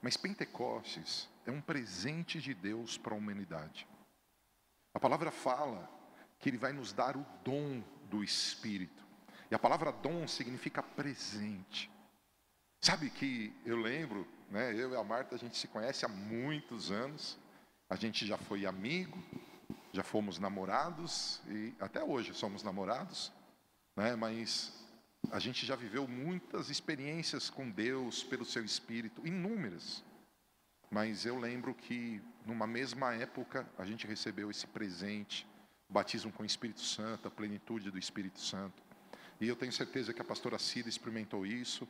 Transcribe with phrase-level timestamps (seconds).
[0.00, 3.86] Mas Pentecostes é um presente de Deus para a humanidade.
[4.94, 5.88] A palavra fala
[6.38, 9.06] que Ele vai nos dar o dom do Espírito.
[9.50, 11.90] E a palavra dom significa presente.
[12.80, 16.90] Sabe que eu lembro, né, eu e a Marta, a gente se conhece há muitos
[16.90, 17.38] anos,
[17.90, 19.18] a gente já foi amigo,
[19.92, 23.32] já fomos namorados e até hoje somos namorados,
[23.96, 24.77] né, mas
[25.30, 30.02] a gente já viveu muitas experiências com Deus pelo seu Espírito, inúmeras.
[30.90, 35.46] Mas eu lembro que numa mesma época a gente recebeu esse presente,
[35.88, 38.82] batismo com o Espírito Santo, a plenitude do Espírito Santo.
[39.40, 41.86] E eu tenho certeza que a pastora Cida experimentou isso,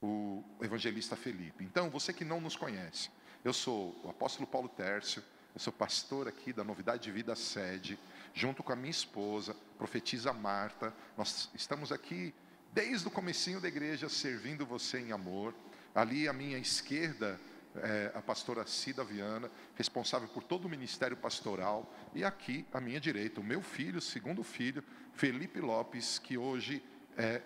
[0.00, 1.62] o evangelista Felipe.
[1.64, 3.10] Então, você que não nos conhece,
[3.44, 5.22] eu sou o apóstolo Paulo Tércio,
[5.54, 7.98] eu sou pastor aqui da Novidade de Vida Sede,
[8.34, 10.92] junto com a minha esposa, profetisa Marta.
[11.16, 12.34] Nós estamos aqui
[12.72, 15.54] desde o comecinho da igreja servindo você em amor.
[15.94, 17.38] Ali à minha esquerda,
[17.76, 21.92] é, a pastora Cida Viana, responsável por todo o ministério pastoral.
[22.14, 24.82] E aqui à minha direita, o meu filho, segundo filho,
[25.12, 26.82] Felipe Lopes, que hoje
[27.16, 27.42] é,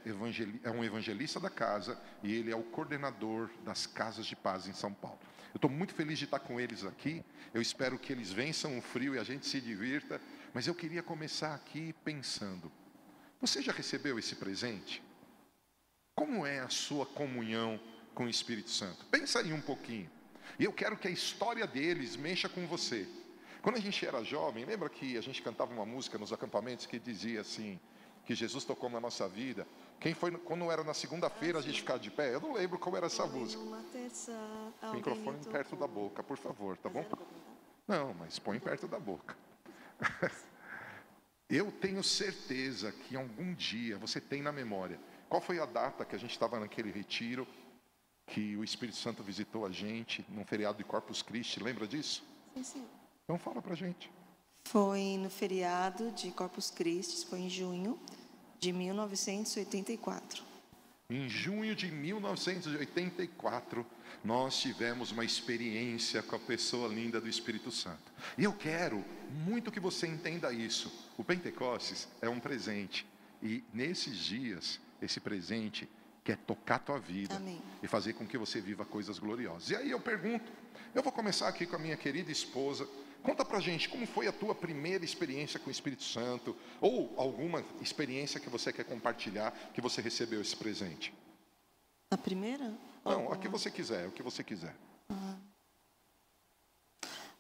[0.62, 4.73] é, um evangelista da casa e ele é o coordenador das casas de paz em
[4.73, 5.19] São Paulo.
[5.53, 7.25] Eu estou muito feliz de estar com eles aqui.
[7.53, 10.20] Eu espero que eles vençam o frio e a gente se divirta.
[10.53, 12.70] Mas eu queria começar aqui pensando:
[13.41, 15.03] você já recebeu esse presente?
[16.17, 17.78] Como é a sua comunhão
[18.14, 19.05] com o Espírito Santo?
[19.11, 20.11] Pensa aí um pouquinho.
[20.58, 23.06] E eu quero que a história deles mexa com você.
[23.61, 26.98] Quando a gente era jovem, lembra que a gente cantava uma música nos acampamentos que
[26.98, 27.78] dizia assim:
[28.25, 29.67] que Jesus tocou na nossa vida.
[30.00, 32.34] Quem foi quando era na segunda-feira a gente ficar de pé?
[32.34, 33.62] Eu não lembro como era essa música.
[33.62, 37.05] O microfone perto da boca, por favor, tá bom?
[37.86, 39.36] Não, mas põe perto da boca.
[41.48, 44.98] Eu tenho certeza que algum dia você tem na memória.
[45.29, 47.47] Qual foi a data que a gente estava naquele retiro
[48.27, 51.63] que o Espírito Santo visitou a gente num feriado de Corpus Christi?
[51.63, 52.25] Lembra disso?
[52.55, 52.85] Sim, sim.
[53.25, 54.11] Então fala pra gente.
[54.65, 57.98] Foi no feriado de Corpus Christi, foi em junho
[58.59, 60.45] de 1984.
[61.09, 63.86] Em junho de 1984,
[64.25, 68.13] nós tivemos uma experiência com a pessoa linda do Espírito Santo.
[68.36, 70.92] E eu quero muito que você entenda isso.
[71.17, 73.07] O Pentecostes é um presente.
[73.41, 75.89] E nesses dias, esse presente
[76.24, 77.61] quer tocar a tua vida Amém.
[77.83, 79.70] e fazer com que você viva coisas gloriosas.
[79.70, 80.51] E aí eu pergunto,
[80.95, 82.86] eu vou começar aqui com a minha querida esposa,
[83.27, 87.64] Conta pra gente como foi a tua primeira experiência com o Espírito Santo, ou alguma
[87.80, 91.12] experiência que você quer compartilhar, que você recebeu esse presente.
[92.08, 92.73] A primeira?
[93.05, 94.77] Não, a que você quiser, o que você quiser.
[95.11, 95.36] Uhum.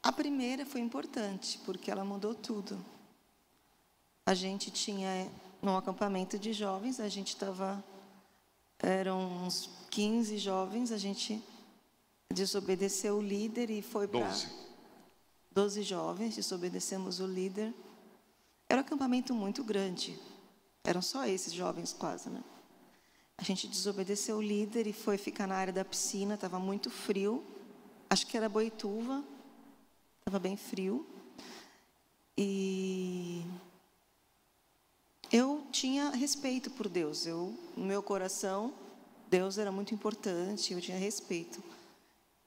[0.02, 2.84] A primeira foi importante, porque ela mudou tudo.
[4.24, 5.30] A gente tinha,
[5.66, 7.84] num acampamento de jovens, a gente estava,
[8.78, 11.42] eram uns 15 jovens, a gente
[12.32, 14.32] desobedeceu o líder e foi para
[15.50, 17.74] doze jovens, desobedecemos o líder.
[18.68, 20.16] Era um acampamento muito grande.
[20.84, 22.44] Eram só esses jovens quase, né?
[23.36, 27.44] A gente desobedeceu o líder e foi ficar na área da piscina, estava muito frio.
[28.08, 29.24] Acho que era Boituva,
[30.20, 31.04] estava bem frio.
[32.38, 33.44] E
[35.32, 37.26] eu tinha respeito por Deus.
[37.26, 38.72] Eu, no meu coração,
[39.28, 41.62] Deus era muito importante, eu tinha respeito.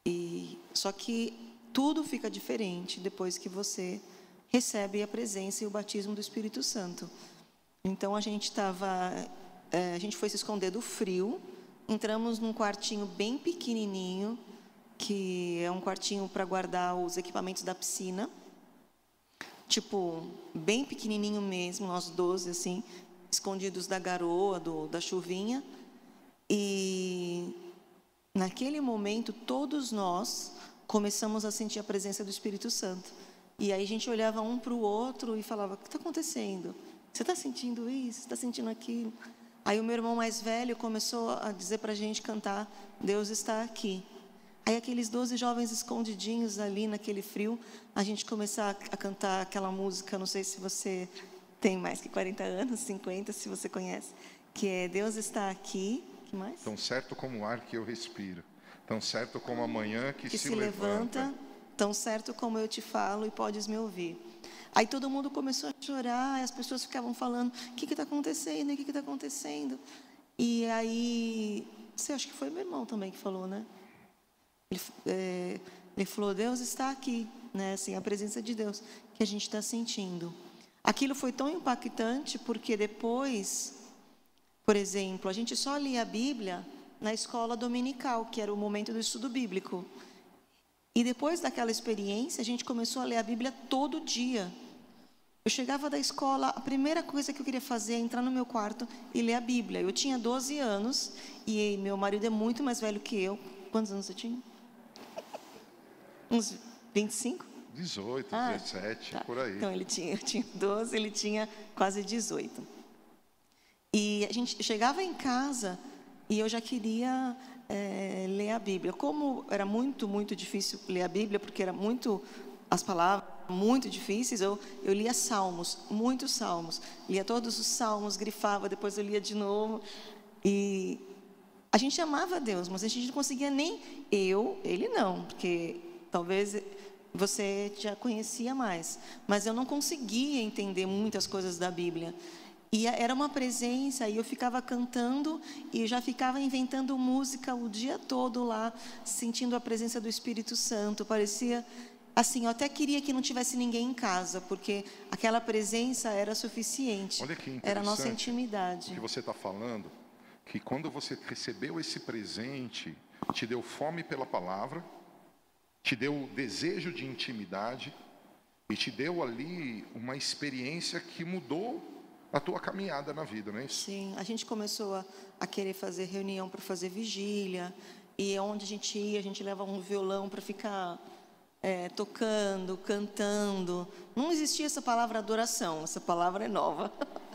[0.05, 1.33] E só que
[1.73, 4.01] tudo fica diferente depois que você
[4.47, 7.09] recebe a presença e o batismo do Espírito Santo.
[7.83, 9.13] Então a gente estava,
[9.71, 11.39] é, a gente foi se esconder do frio,
[11.87, 14.37] entramos num quartinho bem pequenininho,
[14.97, 18.29] que é um quartinho para guardar os equipamentos da piscina,
[19.69, 22.83] tipo bem pequenininho mesmo, nós doze assim,
[23.31, 25.63] escondidos da garoa, do, da chuvinha,
[26.49, 27.55] e
[28.33, 30.53] naquele momento todos nós
[30.87, 33.13] começamos a sentir a presença do Espírito Santo.
[33.59, 36.73] E aí a gente olhava um para o outro e falava: O que está acontecendo?
[37.13, 38.21] Você está sentindo isso?
[38.21, 39.13] Está sentindo aquilo?
[39.63, 42.67] Aí o meu irmão mais velho começou a dizer para a gente cantar:
[42.99, 44.03] Deus está aqui.
[44.65, 47.59] Aí aqueles doze jovens escondidinhos ali naquele frio,
[47.95, 51.07] a gente começou a, a cantar aquela música, não sei se você
[51.59, 54.13] tem mais que 40 anos, 50, se você conhece,
[54.53, 56.03] que é Deus está aqui.
[56.27, 56.59] que mais?
[56.61, 58.43] Tão certo como o ar que eu respiro.
[58.87, 61.39] Tão certo como a manhã que, que se, se levanta, levanta,
[61.77, 64.19] tão certo como eu te falo e podes me ouvir.
[64.73, 68.71] Aí todo mundo começou a chorar, as pessoas ficavam falando: o que está acontecendo?
[68.71, 69.79] O que está acontecendo?
[70.37, 73.65] E aí, você acha que foi meu irmão também que falou, né?
[74.71, 75.59] Ele, é,
[75.97, 77.73] ele falou: Deus está aqui, né?
[77.73, 78.83] Assim, a presença de Deus
[79.15, 80.31] que a gente está sentindo.
[80.83, 83.73] Aquilo foi tão impactante porque depois,
[84.63, 86.63] por exemplo, a gente só lia a Bíblia
[87.01, 89.83] na escola dominical, que era o momento do estudo bíblico.
[90.93, 94.51] E depois daquela experiência, a gente começou a ler a Bíblia todo dia.
[95.45, 98.45] Eu chegava da escola, a primeira coisa que eu queria fazer é entrar no meu
[98.45, 99.81] quarto e ler a Bíblia.
[99.81, 101.13] Eu tinha 12 anos
[101.47, 103.39] e meu marido é muito mais velho que eu.
[103.71, 104.48] Quantos anos você tinha?
[106.29, 106.55] Uns
[106.93, 107.45] 25?
[107.75, 109.23] 18, ah, 17, tá.
[109.23, 109.57] por aí.
[109.57, 112.67] Então ele tinha, eu tinha 12, ele tinha quase 18.
[113.93, 115.79] E a gente chegava em casa
[116.29, 117.35] e eu já queria
[117.67, 118.93] é, ler a Bíblia.
[118.93, 122.21] Como era muito, muito difícil ler a Bíblia, porque era muito
[122.69, 126.81] as palavras muito difíceis, eu, eu lia salmos, muitos salmos.
[127.09, 129.81] Lia todos os salmos, grifava, depois eu lia de novo.
[130.45, 130.99] E
[131.71, 135.79] a gente amava Deus, mas a gente não conseguia nem eu, ele não, porque
[136.11, 136.61] talvez
[137.13, 142.13] você já conhecia mais, mas eu não conseguia entender muitas coisas da Bíblia.
[142.71, 145.41] E era uma presença, e eu ficava cantando
[145.73, 148.71] e já ficava inventando música o dia todo lá,
[149.03, 151.03] sentindo a presença do Espírito Santo.
[151.03, 151.65] Parecia
[152.15, 157.23] assim, eu até queria que não tivesse ninguém em casa, porque aquela presença era suficiente.
[157.23, 158.91] Olha que era a nossa intimidade.
[158.91, 159.91] O que você está falando,
[160.45, 162.95] que quando você recebeu esse presente,
[163.33, 164.85] te deu fome pela palavra,
[165.89, 167.91] te deu desejo de intimidade
[168.69, 171.81] e te deu ali uma experiência que mudou
[172.31, 173.85] a tua caminhada na vida, não é isso?
[173.85, 175.05] Sim, a gente começou a,
[175.39, 177.73] a querer fazer reunião para fazer vigília
[178.19, 180.99] e onde a gente ia, a gente leva um violão para ficar
[181.59, 183.87] é, tocando, cantando.
[184.15, 186.93] Não existia essa palavra adoração, essa palavra é nova.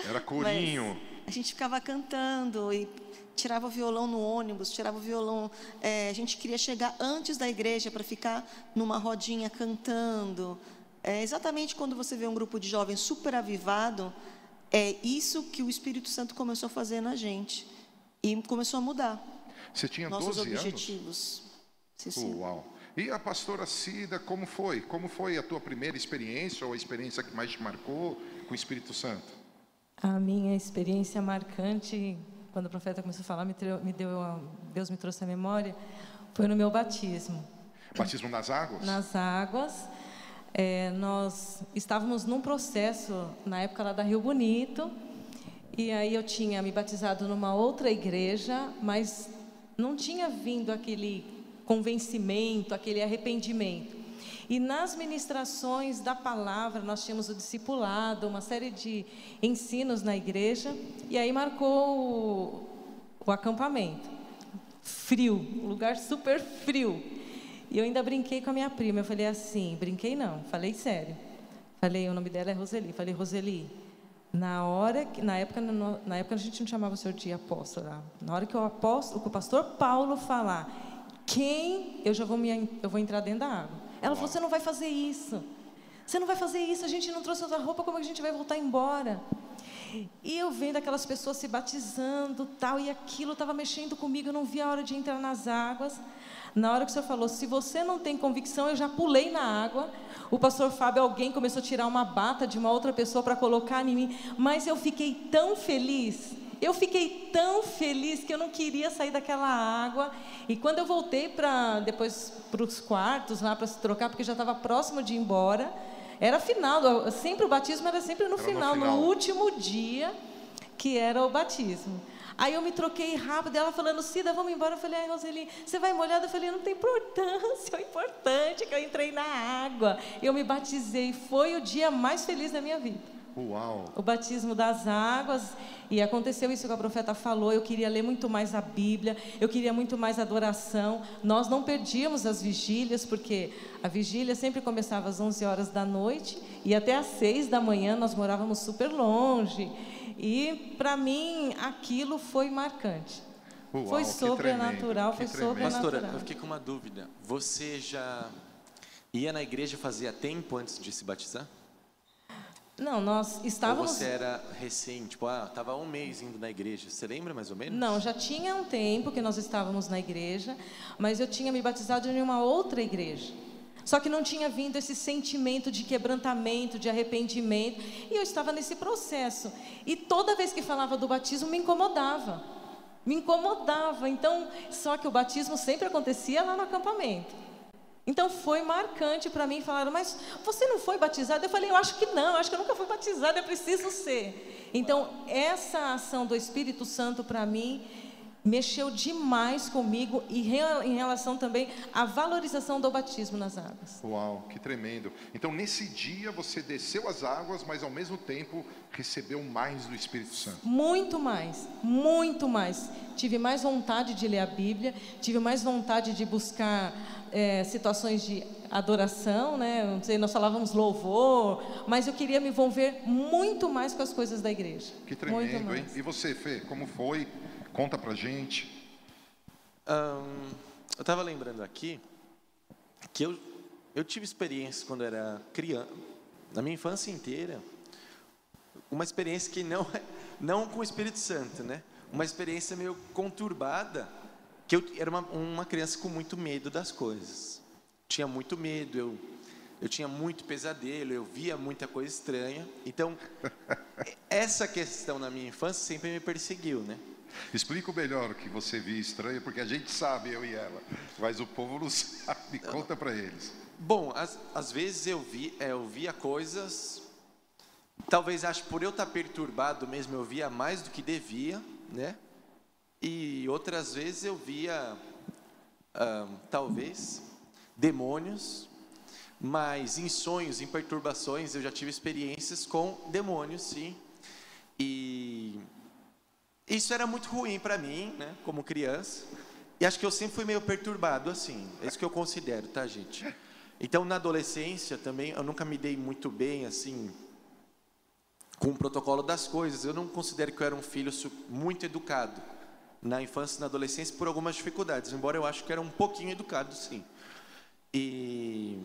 [0.09, 0.97] Era corinho.
[1.25, 2.89] Mas a gente ficava cantando e
[3.35, 5.51] tirava o violão no ônibus, tirava o violão.
[5.81, 10.59] É, a gente queria chegar antes da igreja para ficar numa rodinha cantando.
[11.03, 14.13] É exatamente quando você vê um grupo de jovens super avivado,
[14.73, 17.67] é isso que o Espírito Santo começou a fazer na gente
[18.23, 19.23] e começou a mudar.
[19.73, 20.99] Você tinha nossos 12 objetivos.
[20.99, 21.43] anos?
[21.99, 22.35] Sim, sim.
[22.35, 22.65] Uau.
[22.97, 24.81] E a pastora Cida, como foi?
[24.81, 28.15] Como foi a tua primeira experiência ou a experiência que mais te marcou
[28.47, 29.27] com o Espírito Santo?
[29.97, 32.17] A minha experiência marcante
[32.55, 34.09] quando o profeta começou a falar, me, me deu,
[34.73, 35.75] Deus me trouxe a memória,
[36.35, 37.45] foi no meu batismo.
[37.99, 38.87] Batismo nas águas?
[38.87, 39.89] Nas águas.
[40.55, 44.89] É, nós estávamos num processo, na época lá da Rio Bonito,
[45.77, 49.29] e aí eu tinha me batizado numa outra igreja, mas
[49.77, 51.27] não tinha vindo aquele
[51.65, 53.97] convencimento, aquele arrependimento.
[54.49, 59.05] E nas ministrações da palavra, nós tínhamos o discipulado, uma série de
[59.43, 60.75] ensinos na igreja,
[61.09, 62.69] e aí marcou o,
[63.27, 64.09] o acampamento.
[64.83, 67.03] Frio, um lugar super frio.
[67.71, 69.01] E eu ainda brinquei com a minha prima.
[69.01, 71.17] Eu falei assim: brinquei não, falei sério.
[71.81, 72.93] Falei, o nome dela é Roseli.
[72.93, 73.71] Falei, Roseli,
[74.33, 77.89] na hora que, na época, na época a gente não chamava o senhor de apóstolo.
[78.21, 82.69] Na hora que o apóstolo, que o pastor Paulo falar, quem eu já vou me,
[82.83, 83.84] eu vou entrar dentro da água.
[84.05, 85.43] Ela falou: Você não vai fazer isso.
[86.07, 86.85] Você não vai fazer isso.
[86.85, 87.83] A gente não trouxe outra roupa.
[87.83, 89.19] Como é que a gente vai voltar embora?
[90.23, 94.29] E eu vendo aquelas pessoas se batizando, tal, e aquilo estava mexendo comigo.
[94.29, 95.99] Eu não via a hora de entrar nas águas.
[96.55, 99.65] Na hora que o senhor falou, se você não tem convicção, eu já pulei na
[99.65, 99.91] água.
[100.31, 103.83] O pastor Fábio, alguém começou a tirar uma bata de uma outra pessoa para colocar
[103.89, 104.19] em mim.
[104.37, 109.47] Mas eu fiquei tão feliz eu fiquei tão feliz que eu não queria sair daquela
[109.47, 110.13] água.
[110.49, 114.33] E quando eu voltei para depois para os quartos lá para se trocar, porque já
[114.33, 115.73] estava próximo de ir embora,
[116.21, 117.11] era final.
[117.11, 120.15] Sempre o batismo era sempre no, era final, no final, no último dia
[120.77, 122.01] que era o batismo.
[122.37, 124.75] Aí eu me troquei rápido, ela falando, Cida, vamos embora.
[124.75, 126.27] Eu falei, ai, Roseli, você vai molhada?
[126.27, 129.99] Eu falei, não tem importância, o importante é que eu entrei na água.
[130.21, 133.14] Eu me batizei, foi o dia mais feliz da minha vida.
[133.37, 133.87] Uau.
[133.97, 135.43] O batismo das águas.
[135.91, 137.53] E aconteceu isso que a profeta falou.
[137.53, 141.03] Eu queria ler muito mais a Bíblia, eu queria muito mais adoração.
[141.23, 146.41] Nós não perdíamos as vigílias, porque a vigília sempre começava às 11 horas da noite
[146.65, 149.71] e até às 6 da manhã nós morávamos super longe.
[150.19, 153.23] E para mim aquilo foi marcante.
[153.75, 155.83] Uau, foi sobrenatural, foi sobrenatural.
[155.83, 157.11] Pastora, eu fiquei com uma dúvida.
[157.25, 158.31] Você já
[159.13, 161.47] ia na igreja fazia tempo antes de se batizar?
[162.77, 163.93] Não, nós estávamos.
[163.93, 166.91] Ou você era recém, tipo, ah, estava um mês indo na igreja.
[166.91, 167.79] Você lembra mais ou menos?
[167.79, 170.57] Não, já tinha um tempo que nós estávamos na igreja,
[170.99, 173.33] mas eu tinha me batizado em uma outra igreja.
[173.85, 178.77] Só que não tinha vindo esse sentimento de quebrantamento, de arrependimento, e eu estava nesse
[178.77, 179.53] processo.
[179.87, 182.43] E toda vez que falava do batismo me incomodava.
[183.07, 184.09] Me incomodava.
[184.09, 187.44] Então, só que o batismo sempre acontecia lá no acampamento.
[188.07, 189.61] Então foi marcante para mim.
[189.63, 191.45] Falaram, mas você não foi batizado?
[191.45, 193.91] Eu falei, eu acho que não, eu acho que eu nunca fui batizado, eu preciso
[193.91, 194.71] ser.
[194.75, 197.87] Então, essa ação do Espírito Santo para mim
[198.45, 200.41] mexeu demais comigo e
[200.85, 204.01] em relação também à valorização do batismo nas águas.
[204.05, 205.11] Uau, que tremendo.
[205.33, 210.35] Então, nesse dia você desceu as águas, mas ao mesmo tempo recebeu mais do Espírito
[210.35, 210.59] Santo.
[210.63, 212.91] Muito mais, muito mais.
[213.17, 216.93] Tive mais vontade de ler a Bíblia, tive mais vontade de buscar
[217.35, 219.83] eh, situações de adoração, né?
[219.85, 224.41] Não sei, nós falávamos louvor, mas eu queria me envolver muito mais com as coisas
[224.41, 224.93] da igreja.
[225.05, 225.85] Que tremendo, hein?
[225.97, 227.27] E você, Fê, como foi?
[227.73, 228.73] Conta pra gente.
[229.85, 230.23] Ahn,
[230.97, 232.01] eu estava lembrando aqui
[233.13, 233.37] que eu,
[233.97, 235.91] eu tive experiência quando era criança,
[236.55, 237.61] na minha infância inteira,
[238.93, 240.01] uma experiência que não é,
[240.41, 241.83] não com o Espírito Santo, né?
[242.13, 244.09] Uma experiência meio conturbada,
[244.67, 247.61] que eu era uma, uma criança com muito medo das coisas.
[248.09, 249.19] Tinha muito medo, eu,
[249.81, 252.67] eu tinha muito pesadelo, eu via muita coisa estranha.
[252.87, 253.17] Então,
[254.31, 256.99] essa questão na minha infância sempre me perseguiu, né?
[257.53, 260.83] Explica o melhor o que você viu estranho, porque a gente sabe, eu e ela,
[261.19, 262.59] mas o povo não sabe.
[262.61, 263.53] Conta pra eles.
[263.79, 267.03] Bom, às, às vezes eu, vi, é, eu via coisas,
[268.09, 271.61] talvez acho por eu estar perturbado mesmo, eu via mais do que devia,
[271.93, 272.17] né?
[273.07, 274.97] E outras vezes eu via,
[275.93, 277.21] ah, talvez,
[277.77, 278.67] demônios,
[279.39, 283.95] mas em sonhos, em perturbações, eu já tive experiências com demônios, sim.
[284.81, 285.61] E
[286.67, 289.27] isso era muito ruim para mim, né, como criança.
[289.79, 291.69] E acho que eu sempre fui meio perturbado assim.
[291.83, 293.23] É isso que eu considero, tá, gente?
[293.79, 297.13] Então, na adolescência também, eu nunca me dei muito bem assim
[298.59, 299.85] com o protocolo das coisas.
[299.85, 301.13] Eu não considero que eu era um filho
[301.51, 302.54] muito educado
[303.05, 306.31] na infância e na adolescência por algumas dificuldades, embora eu acho que era um pouquinho
[306.31, 307.05] educado, sim.
[307.93, 308.79] E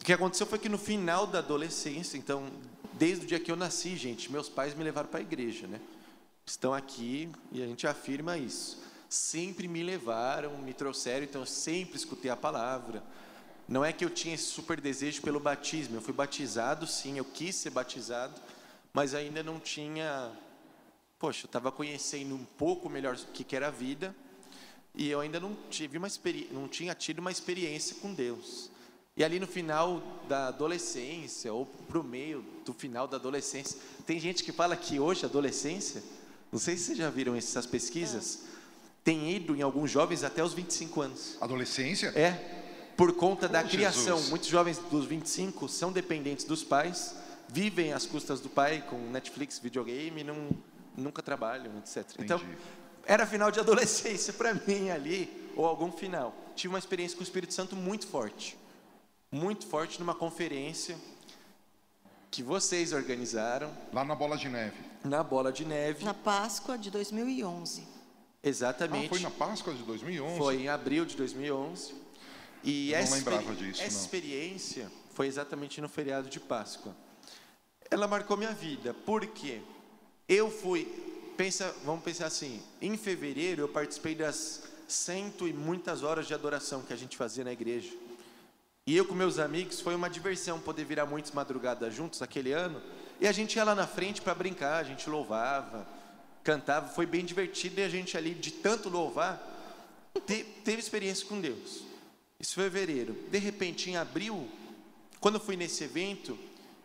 [0.00, 2.50] o que aconteceu foi que no final da adolescência, então,
[2.94, 5.80] desde o dia que eu nasci, gente, meus pais me levaram para a igreja, né?
[6.44, 8.82] Estão aqui e a gente afirma isso.
[9.08, 13.00] Sempre me levaram, me trouxeram, então eu sempre escutei a palavra.
[13.68, 17.24] Não é que eu tinha esse super desejo pelo batismo, eu fui batizado, sim, eu
[17.24, 18.34] quis ser batizado,
[18.92, 20.32] mas ainda não tinha.
[21.22, 24.12] Poxa, eu estava conhecendo um pouco melhor o que que era a vida
[24.92, 26.08] e eu ainda não tive uma
[26.50, 28.72] não tinha tido uma experiência com Deus.
[29.16, 34.42] E ali no final da adolescência ou pro meio do final da adolescência, tem gente
[34.42, 36.02] que fala que hoje adolescência,
[36.50, 38.40] não sei se vocês já viram essas pesquisas,
[39.04, 41.36] tem ido em alguns jovens até os 25 anos.
[41.40, 42.08] Adolescência?
[42.18, 42.32] É,
[42.96, 44.16] por conta da Oh, criação.
[44.16, 44.28] Jesus.
[44.28, 47.14] Muitos jovens dos 25 são dependentes dos pais,
[47.48, 50.50] vivem às custas do pai com Netflix, videogame, não,
[50.96, 52.04] nunca trabalham, etc.
[52.18, 52.56] Então, Entendi.
[53.06, 56.34] era final de adolescência para mim ali, ou algum final.
[56.54, 58.56] Tive uma experiência com o Espírito Santo muito forte.
[59.30, 60.96] Muito forte numa conferência
[62.30, 64.76] que vocês organizaram Lá na Bola de Neve.
[65.04, 66.04] na Bola de Neve.
[66.04, 67.86] Na Páscoa de 2011.
[68.42, 69.06] Exatamente.
[69.06, 70.36] Ah, foi na Páscoa de 2011?
[70.38, 71.94] Foi em abril de 2011.
[72.64, 74.00] E Eu não essa, lembrava disso, essa não.
[74.04, 76.94] experiência foi exatamente no feriado de Páscoa.
[77.90, 79.60] Ela marcou minha vida, porque
[80.32, 80.86] eu fui,
[81.36, 86.82] pensa, vamos pensar assim, em fevereiro eu participei das cento e muitas horas de adoração
[86.82, 87.90] que a gente fazia na igreja.
[88.86, 92.82] E eu com meus amigos, foi uma diversão poder virar muitas madrugadas juntos aquele ano.
[93.20, 95.86] E a gente ia lá na frente para brincar, a gente louvava,
[96.42, 99.40] cantava, foi bem divertido e a gente ali, de tanto louvar,
[100.26, 101.84] te- teve experiência com Deus.
[102.40, 103.16] Isso foi fevereiro.
[103.30, 104.48] De repente, em abril,
[105.20, 106.36] quando eu fui nesse evento,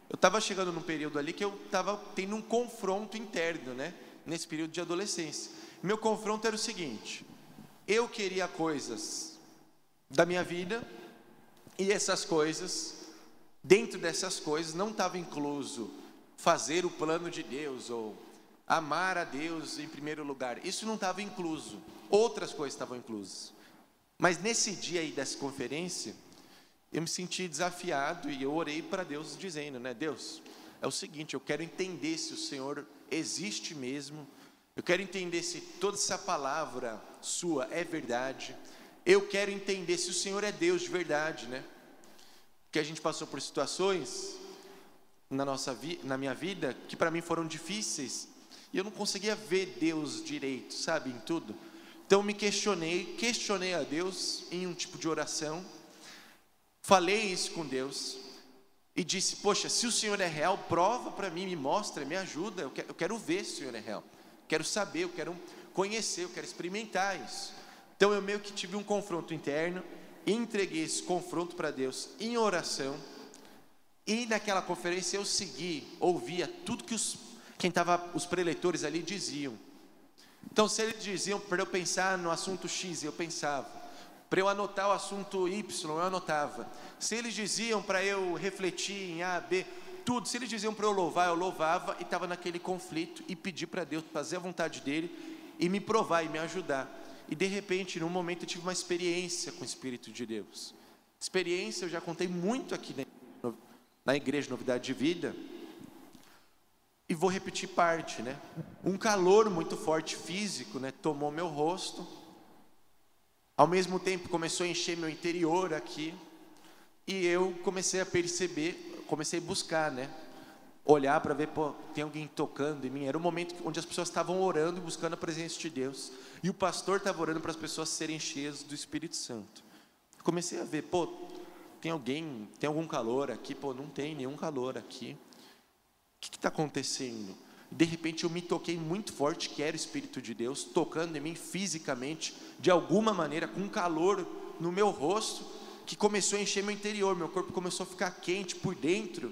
[0.10, 3.94] eu estava chegando num período ali que eu estava tendo um confronto interno, né?
[4.26, 5.52] Nesse período de adolescência.
[5.82, 7.26] Meu confronto era o seguinte:
[7.88, 9.38] eu queria coisas
[10.10, 10.82] da minha vida
[11.78, 12.96] e essas coisas,
[13.64, 15.92] dentro dessas coisas, não estava incluso
[16.38, 18.16] fazer o plano de Deus ou
[18.66, 20.66] amar a Deus em primeiro lugar.
[20.66, 21.80] Isso não estava incluso.
[22.10, 23.54] Outras coisas estavam inclusas.
[24.18, 26.16] Mas nesse dia aí dessa conferência,
[26.92, 30.42] eu me senti desafiado e eu orei para Deus dizendo, né, Deus,
[30.82, 34.28] é o seguinte, eu quero entender se o Senhor existe mesmo.
[34.76, 38.56] Eu quero entender se toda essa palavra sua é verdade.
[39.06, 41.64] Eu quero entender se o Senhor é Deus de verdade, né?
[42.72, 44.36] Que a gente passou por situações
[45.30, 48.30] na nossa na minha vida que para mim foram difíceis
[48.72, 51.56] e eu não conseguia ver Deus direito, sabe, em tudo.
[52.06, 55.66] Então me questionei, questionei a Deus em um tipo de oração.
[56.88, 58.16] Falei isso com Deus
[58.96, 62.62] e disse: Poxa, se o Senhor é real, prova para mim, me mostra, me ajuda.
[62.62, 64.02] Eu quero, eu quero ver se o Senhor é real.
[64.48, 65.36] Quero saber, eu quero
[65.74, 67.54] conhecer, eu quero experimentar isso.
[67.98, 69.84] Então eu meio que tive um confronto interno,
[70.26, 72.96] entreguei esse confronto para Deus em oração.
[74.06, 77.18] E naquela conferência eu segui, ouvia tudo que os
[77.58, 79.60] quem tava os preletores ali diziam.
[80.50, 83.77] Então, se eles diziam para eu pensar no assunto X, eu pensava.
[84.30, 86.68] Para eu anotar o assunto Y, eu anotava.
[87.00, 89.66] Se eles diziam para eu refletir em A, B,
[90.04, 90.28] tudo.
[90.28, 93.84] Se eles diziam para eu louvar, eu louvava e estava naquele conflito e pedi para
[93.84, 95.12] Deus fazer a vontade dele
[95.60, 96.90] e me provar e me ajudar.
[97.30, 100.74] E de repente, num momento, eu tive uma experiência com o Espírito de Deus.
[101.20, 102.96] Experiência, eu já contei muito aqui
[104.06, 105.36] na igreja Novidade de Vida.
[107.10, 108.38] E vou repetir parte, né?
[108.84, 112.06] Um calor muito forte físico, né, tomou meu rosto.
[113.58, 116.14] Ao mesmo tempo começou a encher meu interior aqui.
[117.08, 120.08] E eu comecei a perceber, comecei a buscar, né?
[120.86, 123.06] Olhar para ver, pô, tem alguém tocando em mim.
[123.06, 126.12] Era um momento onde as pessoas estavam orando e buscando a presença de Deus.
[126.44, 129.64] E o pastor estava orando para as pessoas serem cheias do Espírito Santo.
[130.24, 131.08] Comecei a ver, pô,
[131.82, 133.56] tem alguém, tem algum calor aqui?
[133.56, 135.18] Pô, não tem nenhum calor aqui.
[136.18, 137.36] O que está acontecendo?
[137.72, 141.22] De repente eu me toquei muito forte, que era o Espírito de Deus, tocando em
[141.22, 144.26] mim fisicamente, de alguma maneira, com calor
[144.60, 145.46] no meu rosto,
[145.86, 149.32] que começou a encher meu interior, meu corpo começou a ficar quente por dentro.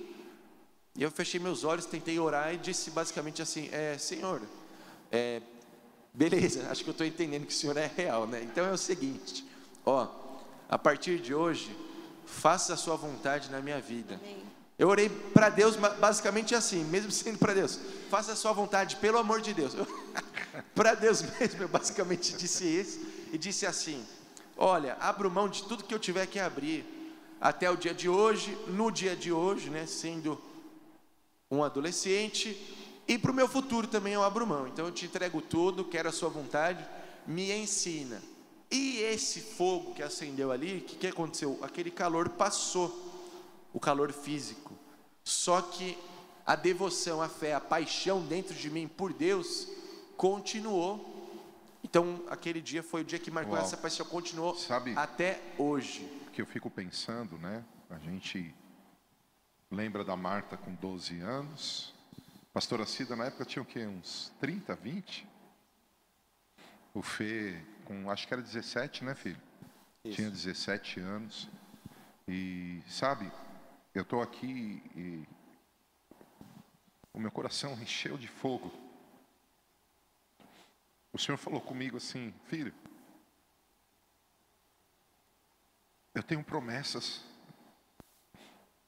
[0.96, 4.42] E eu fechei meus olhos, tentei orar e disse basicamente assim: é, Senhor,
[5.12, 5.42] é,
[6.14, 8.42] beleza, acho que eu estou entendendo que o Senhor é real, né?
[8.44, 9.46] Então é o seguinte,
[9.86, 10.08] ó,
[10.70, 11.76] a partir de hoje,
[12.26, 14.16] faça a sua vontade na minha vida.
[14.16, 14.55] Amém.
[14.78, 17.80] Eu orei para Deus basicamente assim, mesmo sendo para Deus,
[18.10, 19.74] faça a sua vontade, pelo amor de Deus.
[20.76, 23.00] para Deus mesmo, eu basicamente disse isso
[23.32, 24.06] e disse assim:
[24.58, 26.86] Olha, abro mão de tudo que eu tiver que abrir
[27.40, 30.42] até o dia de hoje, no dia de hoje, né, sendo
[31.50, 32.58] um adolescente,
[33.08, 34.68] e para o meu futuro também eu abro mão.
[34.68, 36.86] Então eu te entrego tudo, quero a sua vontade,
[37.28, 38.22] me ensina.
[38.72, 41.60] E esse fogo que acendeu ali, o que, que aconteceu?
[41.62, 43.15] Aquele calor passou
[43.76, 44.74] o calor físico.
[45.22, 45.98] Só que
[46.46, 49.68] a devoção, a fé, a paixão dentro de mim por Deus
[50.16, 51.14] continuou.
[51.84, 53.64] Então, aquele dia foi o dia que marcou Uau.
[53.64, 56.10] essa paixão, continuou Sabe, até hoje.
[56.32, 57.66] Que eu fico pensando, né?
[57.90, 58.56] A gente
[59.70, 61.94] lembra da Marta com 12 anos.
[62.54, 63.86] Pastora Cida, na época, tinha o quê?
[63.86, 65.28] Uns 30, 20?
[66.94, 69.42] O Fê, com, acho que era 17, né, filho?
[70.06, 70.16] Isso.
[70.16, 71.50] Tinha 17 anos.
[72.28, 73.30] E, sabe,
[73.96, 75.26] eu estou aqui e
[77.14, 78.70] o meu coração encheu de fogo.
[81.14, 82.74] O Senhor falou comigo assim, filho,
[86.14, 87.24] eu tenho promessas,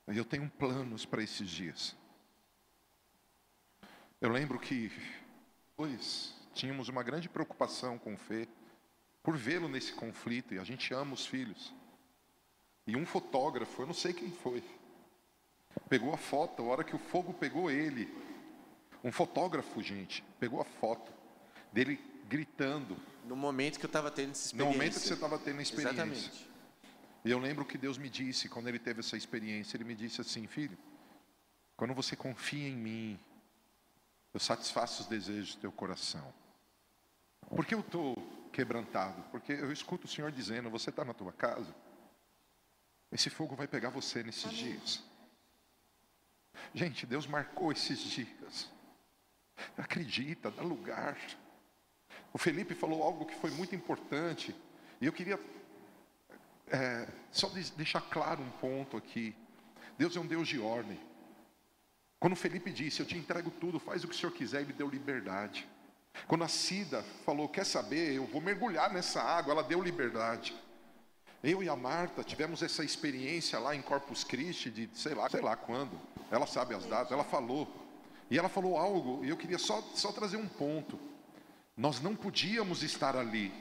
[0.08, 1.96] eu tenho planos para esses dias.
[4.20, 4.92] Eu lembro que,
[5.78, 8.46] pois, tínhamos uma grande preocupação com o Fê,
[9.24, 11.74] por vê-lo nesse conflito, e a gente ama os filhos.
[12.86, 14.62] E um fotógrafo, eu não sei quem foi,
[15.90, 18.14] Pegou a foto, a hora que o fogo pegou ele.
[19.04, 21.12] Um fotógrafo, gente, pegou a foto
[21.72, 22.98] dele gritando.
[23.26, 24.66] No momento que eu estava tendo essa experiência.
[24.66, 25.94] No momento que você estava tendo a experiência.
[25.94, 26.50] Exatamente.
[27.24, 30.22] E eu lembro que Deus me disse, quando ele teve essa experiência, ele me disse
[30.22, 30.78] assim: Filho,
[31.76, 33.20] quando você confia em mim,
[34.34, 36.34] eu satisfaço os desejos do teu coração.
[37.50, 38.16] Por que eu estou
[38.52, 39.22] quebrantado?
[39.32, 41.74] Porque eu escuto o Senhor dizendo: Você está na tua casa,
[43.12, 44.58] esse fogo vai pegar você nesses Amém.
[44.58, 45.04] dias.
[46.74, 48.70] Gente, Deus marcou esses dias.
[49.78, 51.18] Acredita, dá lugar.
[52.34, 54.56] O Felipe falou algo que foi muito importante.
[55.02, 55.40] E eu queria
[56.68, 59.36] é, só deixar claro um ponto aqui.
[59.98, 61.00] Deus é um Deus de ordem.
[62.20, 64.74] Quando o Felipe disse, eu te entrego tudo, faz o que o Senhor quiser, ele
[64.74, 65.68] deu liberdade.
[66.28, 70.56] Quando a Cida falou, quer saber, eu vou mergulhar nessa água, ela deu liberdade.
[71.44, 75.42] Eu e a Marta tivemos essa experiência lá em Corpus Christi de sei lá, sei
[75.42, 76.00] lá quando.
[76.32, 77.68] Ela sabe as datas, ela falou.
[78.30, 81.00] E ela falou algo, e eu queria só, só trazer um ponto.
[81.76, 83.54] Nós não podíamos estar ali,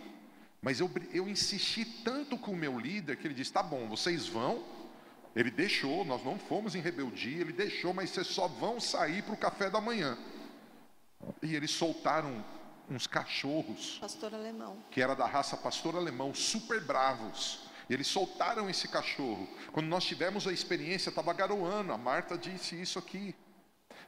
[0.61, 4.27] mas eu, eu insisti tanto com o meu líder que ele disse: tá bom, vocês
[4.27, 4.65] vão.
[5.37, 9.35] Ele deixou, nós não fomos em rebeldia, ele deixou, mas vocês só vão sair para
[9.35, 10.17] o café da manhã.
[11.43, 12.43] E eles soltaram
[12.89, 13.99] uns cachorros.
[14.01, 14.79] Pastor alemão.
[14.91, 17.66] Que era da raça pastor alemão, super bravos.
[17.89, 19.49] Eles soltaram esse cachorro.
[19.73, 21.93] Quando nós tivemos a experiência, estava garoando.
[21.93, 23.35] A Marta disse isso aqui.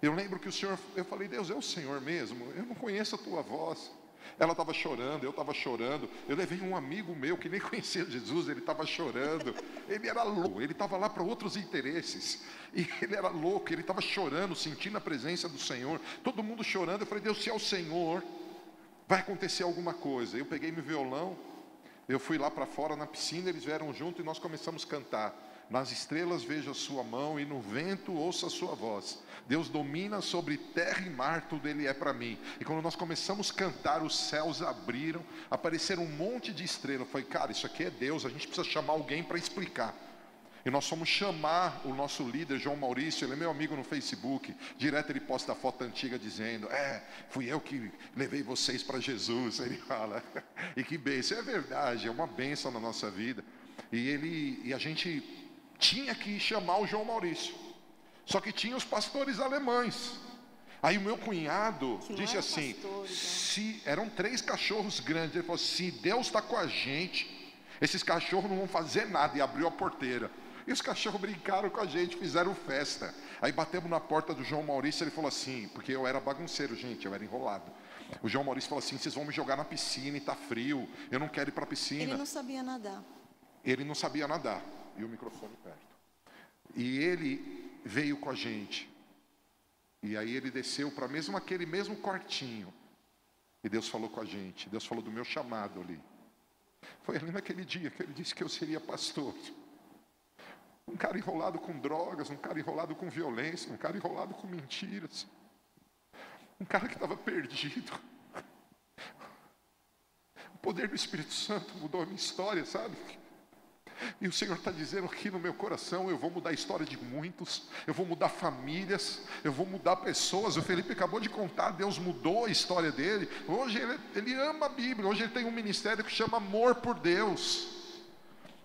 [0.03, 2.53] Eu lembro que o Senhor, eu falei, Deus, é o Senhor mesmo.
[2.57, 3.91] Eu não conheço a tua voz.
[4.39, 6.09] Ela estava chorando, eu estava chorando.
[6.29, 9.55] Eu levei um amigo meu que nem conhecia Jesus, ele estava chorando.
[9.89, 12.43] Ele era louco, ele estava lá para outros interesses.
[12.75, 16.01] E ele era louco, ele estava chorando, sentindo a presença do Senhor.
[16.23, 17.03] Todo mundo chorando.
[17.03, 18.23] Eu falei, Deus, se é o Senhor,
[19.07, 20.37] vai acontecer alguma coisa.
[20.37, 21.37] Eu peguei meu violão,
[22.09, 25.35] Eu fui lá para fora na piscina, eles vieram junto e nós começamos a cantar.
[25.69, 29.19] Nas estrelas vejo a sua mão e no vento ouço a sua voz.
[29.47, 32.39] Deus domina sobre terra e mar, tudo Ele é para mim.
[32.59, 37.07] E quando nós começamos a cantar, os céus abriram, apareceram um monte de estrelas.
[37.09, 39.95] Falei, cara, isso aqui é Deus, a gente precisa chamar alguém para explicar.
[40.65, 44.55] E nós fomos chamar o nosso líder, João Maurício, ele é meu amigo no Facebook.
[44.77, 49.61] Direto ele posta a foto antiga dizendo: É, fui eu que levei vocês para Jesus.
[49.69, 50.23] Ele fala,
[50.77, 53.45] e que bênção, é verdade, é uma bênção na nossa vida.
[53.93, 55.23] E ele, e a gente
[55.79, 57.55] tinha que chamar o João Maurício.
[58.27, 60.19] Só que tinha os pastores alemães.
[60.83, 63.17] Aí o meu cunhado Que disse assim: pastores, né?
[63.17, 68.51] se eram três cachorros grandes, ele falou: se Deus está com a gente, esses cachorros
[68.51, 69.37] não vão fazer nada.
[69.37, 70.31] E abriu a porteira.
[70.69, 73.15] E os cachorros brincaram com a gente, fizeram festa.
[73.41, 77.07] Aí batemos na porta do João Maurício, ele falou assim, porque eu era bagunceiro, gente,
[77.07, 77.73] eu era enrolado.
[78.23, 81.19] O João Maurício falou assim: vocês vão me jogar na piscina e tá frio, eu
[81.19, 82.03] não quero ir para a piscina.
[82.03, 83.03] Ele não sabia nadar.
[83.65, 84.63] Ele não sabia nadar.
[84.99, 85.79] E o microfone perto.
[86.77, 88.91] E ele veio com a gente.
[90.03, 92.75] E aí ele desceu para mesmo aquele mesmo quartinho.
[93.65, 94.69] E Deus falou com a gente.
[94.69, 95.99] Deus falou do meu chamado ali.
[97.05, 99.35] Foi ali naquele dia que ele disse que eu seria pastor.
[100.89, 105.27] Um cara enrolado com drogas, um cara enrolado com violência, um cara enrolado com mentiras.
[106.61, 107.93] Um cara que estava perdido.
[110.55, 112.97] O poder do Espírito Santo mudou a minha história, sabe?
[114.21, 116.97] E o Senhor está dizendo aqui no meu coração: eu vou mudar a história de
[116.97, 120.57] muitos, eu vou mudar famílias, eu vou mudar pessoas.
[120.57, 123.29] O Felipe acabou de contar, Deus mudou a história dele.
[123.47, 126.99] Hoje ele, ele ama a Bíblia, hoje ele tem um ministério que chama Amor por
[126.99, 127.77] Deus.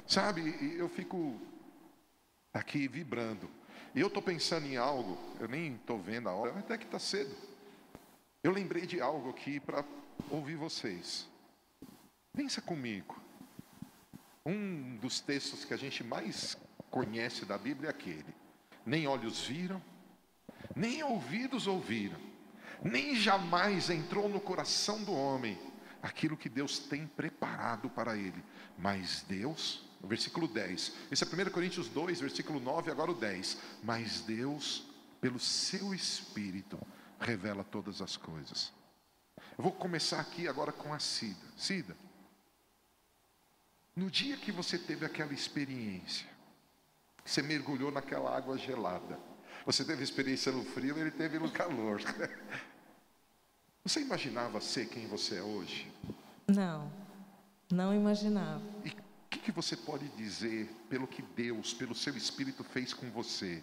[0.07, 1.39] Sabe, e eu fico
[2.53, 3.49] aqui vibrando.
[3.95, 6.99] E eu estou pensando em algo, eu nem estou vendo a hora, até que está
[6.99, 7.35] cedo.
[8.43, 9.83] Eu lembrei de algo aqui para
[10.29, 11.27] ouvir vocês.
[12.33, 13.21] Pensa comigo.
[14.45, 16.57] Um dos textos que a gente mais
[16.91, 18.35] conhece da Bíblia é aquele:
[18.85, 19.81] nem olhos viram,
[20.75, 22.19] nem ouvidos ouviram,
[22.83, 25.57] nem jamais entrou no coração do homem
[26.01, 28.43] aquilo que Deus tem preparado para ele.
[28.77, 33.57] Mas Deus, no versículo 10, esse é 1 Coríntios 2, versículo 9, agora o 10.
[33.81, 34.85] Mas Deus,
[35.21, 36.77] pelo seu Espírito,
[37.17, 38.73] revela todas as coisas.
[39.57, 41.39] Eu vou começar aqui agora com a Cida.
[41.55, 41.95] Cida,
[43.95, 46.27] no dia que você teve aquela experiência,
[47.23, 49.17] você mergulhou naquela água gelada,
[49.65, 52.01] você teve experiência no frio, ele teve no calor.
[53.85, 55.91] Você imaginava ser quem você é hoje?
[56.47, 56.89] Não,
[57.69, 58.63] não imaginava.
[58.85, 59.02] E
[59.43, 63.61] que, você pode dizer pelo que Deus, pelo seu Espírito fez com você?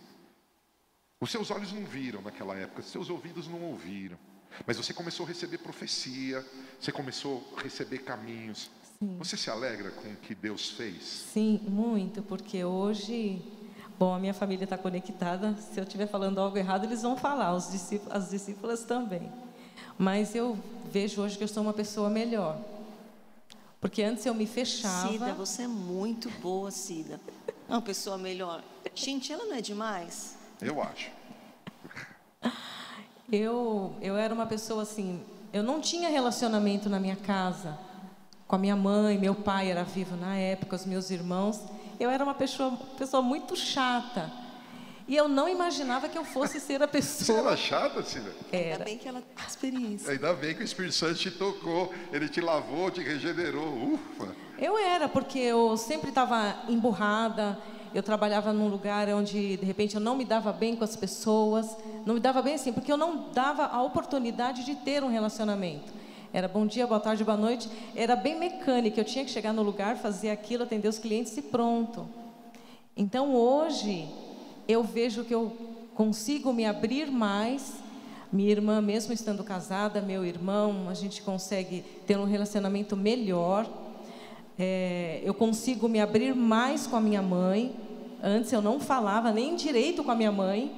[1.20, 4.18] Os seus olhos não viram naquela época, os seus ouvidos não ouviram.
[4.66, 6.44] Mas você começou a receber profecia,
[6.78, 8.70] você começou a receber caminhos.
[8.98, 9.16] Sim.
[9.18, 11.02] Você se alegra com o que Deus fez?
[11.32, 13.42] Sim, muito, porque hoje,
[13.98, 15.54] bom, a minha família está conectada.
[15.56, 19.30] Se eu estiver falando algo errado, eles vão falar, os discípulos, as discípulas também.
[19.98, 20.58] Mas eu
[20.90, 22.58] vejo hoje que eu sou uma pessoa melhor.
[23.80, 25.08] Porque antes eu me fechava.
[25.08, 27.20] Cida, você é muito boa, Cida.
[27.68, 28.62] É Uma pessoa melhor.
[28.94, 30.36] Gente, ela não é demais?
[30.60, 31.10] Eu acho.
[33.32, 37.78] Eu, eu era uma pessoa assim, eu não tinha relacionamento na minha casa
[38.50, 41.60] com a minha mãe, meu pai era vivo na época, os meus irmãos.
[42.00, 44.28] Eu era uma pessoa, pessoa muito chata.
[45.10, 47.40] E eu não imaginava que eu fosse ser a Você pessoa.
[47.40, 48.30] era chata, Cida?
[48.52, 48.84] Ainda Era.
[48.84, 50.12] bem que ela tem experiência.
[50.12, 53.66] Ainda bem que o Espírito Santo te tocou, ele te lavou, te regenerou.
[53.94, 54.28] Ufa!
[54.56, 57.58] Eu era, porque eu sempre estava emburrada,
[57.92, 61.76] eu trabalhava num lugar onde, de repente, eu não me dava bem com as pessoas,
[62.06, 65.92] não me dava bem assim, porque eu não dava a oportunidade de ter um relacionamento.
[66.32, 69.62] Era bom dia, boa tarde, boa noite, era bem mecânica, eu tinha que chegar no
[69.64, 72.08] lugar, fazer aquilo, atender os clientes e pronto.
[72.96, 74.08] Então, hoje,
[74.70, 75.52] eu vejo que eu
[75.94, 77.74] consigo me abrir mais.
[78.32, 83.68] Minha irmã, mesmo estando casada, meu irmão, a gente consegue ter um relacionamento melhor.
[84.58, 87.74] É, eu consigo me abrir mais com a minha mãe.
[88.22, 90.72] Antes eu não falava nem direito com a minha mãe.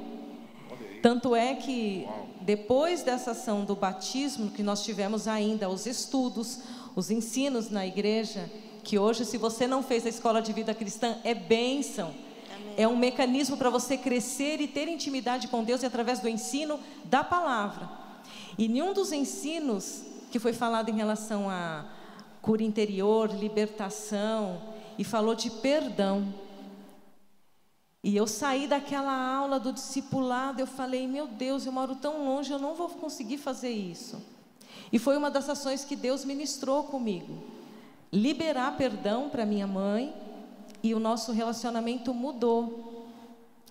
[1.03, 2.07] Tanto é que
[2.41, 6.61] depois dessa ação do batismo, que nós tivemos ainda os estudos,
[6.95, 8.49] os ensinos na igreja,
[8.83, 12.15] que hoje, se você não fez a escola de vida cristã, é bênção.
[12.77, 17.23] É um mecanismo para você crescer e ter intimidade com Deus através do ensino da
[17.23, 17.89] palavra.
[18.59, 21.85] E nenhum dos ensinos que foi falado em relação a
[22.41, 24.61] cura interior, libertação,
[24.99, 26.35] e falou de perdão.
[28.03, 32.51] E eu saí daquela aula do discipulado, eu falei, meu Deus, eu moro tão longe,
[32.51, 34.21] eu não vou conseguir fazer isso.
[34.93, 37.43] E foi uma das ações que Deus ministrou comigo.
[38.13, 40.13] liberar perdão para minha mãe
[40.83, 43.09] e o nosso relacionamento mudou.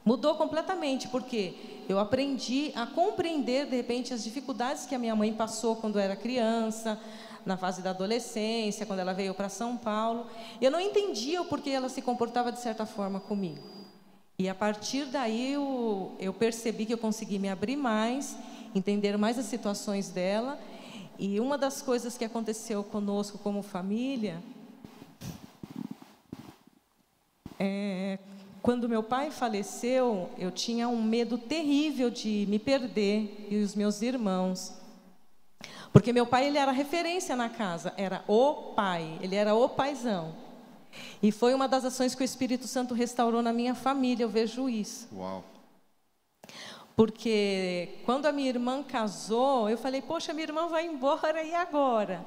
[0.03, 1.53] Mudou completamente, porque
[1.87, 6.15] eu aprendi a compreender, de repente, as dificuldades que a minha mãe passou quando era
[6.15, 6.99] criança,
[7.45, 10.25] na fase da adolescência, quando ela veio para São Paulo.
[10.59, 13.61] Eu não entendia o porquê ela se comportava de certa forma comigo.
[14.39, 18.35] E a partir daí eu, eu percebi que eu consegui me abrir mais,
[18.73, 20.59] entender mais as situações dela.
[21.19, 24.41] E uma das coisas que aconteceu conosco como família
[27.61, 28.19] é
[28.61, 34.03] quando meu pai faleceu, eu tinha um medo terrível de me perder e os meus
[34.03, 34.73] irmãos.
[35.91, 40.35] Porque meu pai ele era referência na casa, era o pai, ele era o paizão.
[41.23, 44.69] E foi uma das ações que o Espírito Santo restaurou na minha família, eu vejo
[44.69, 45.07] isso.
[45.15, 45.43] Uau.
[46.95, 52.23] Porque quando a minha irmã casou, eu falei: "Poxa, minha irmã vai embora e agora?"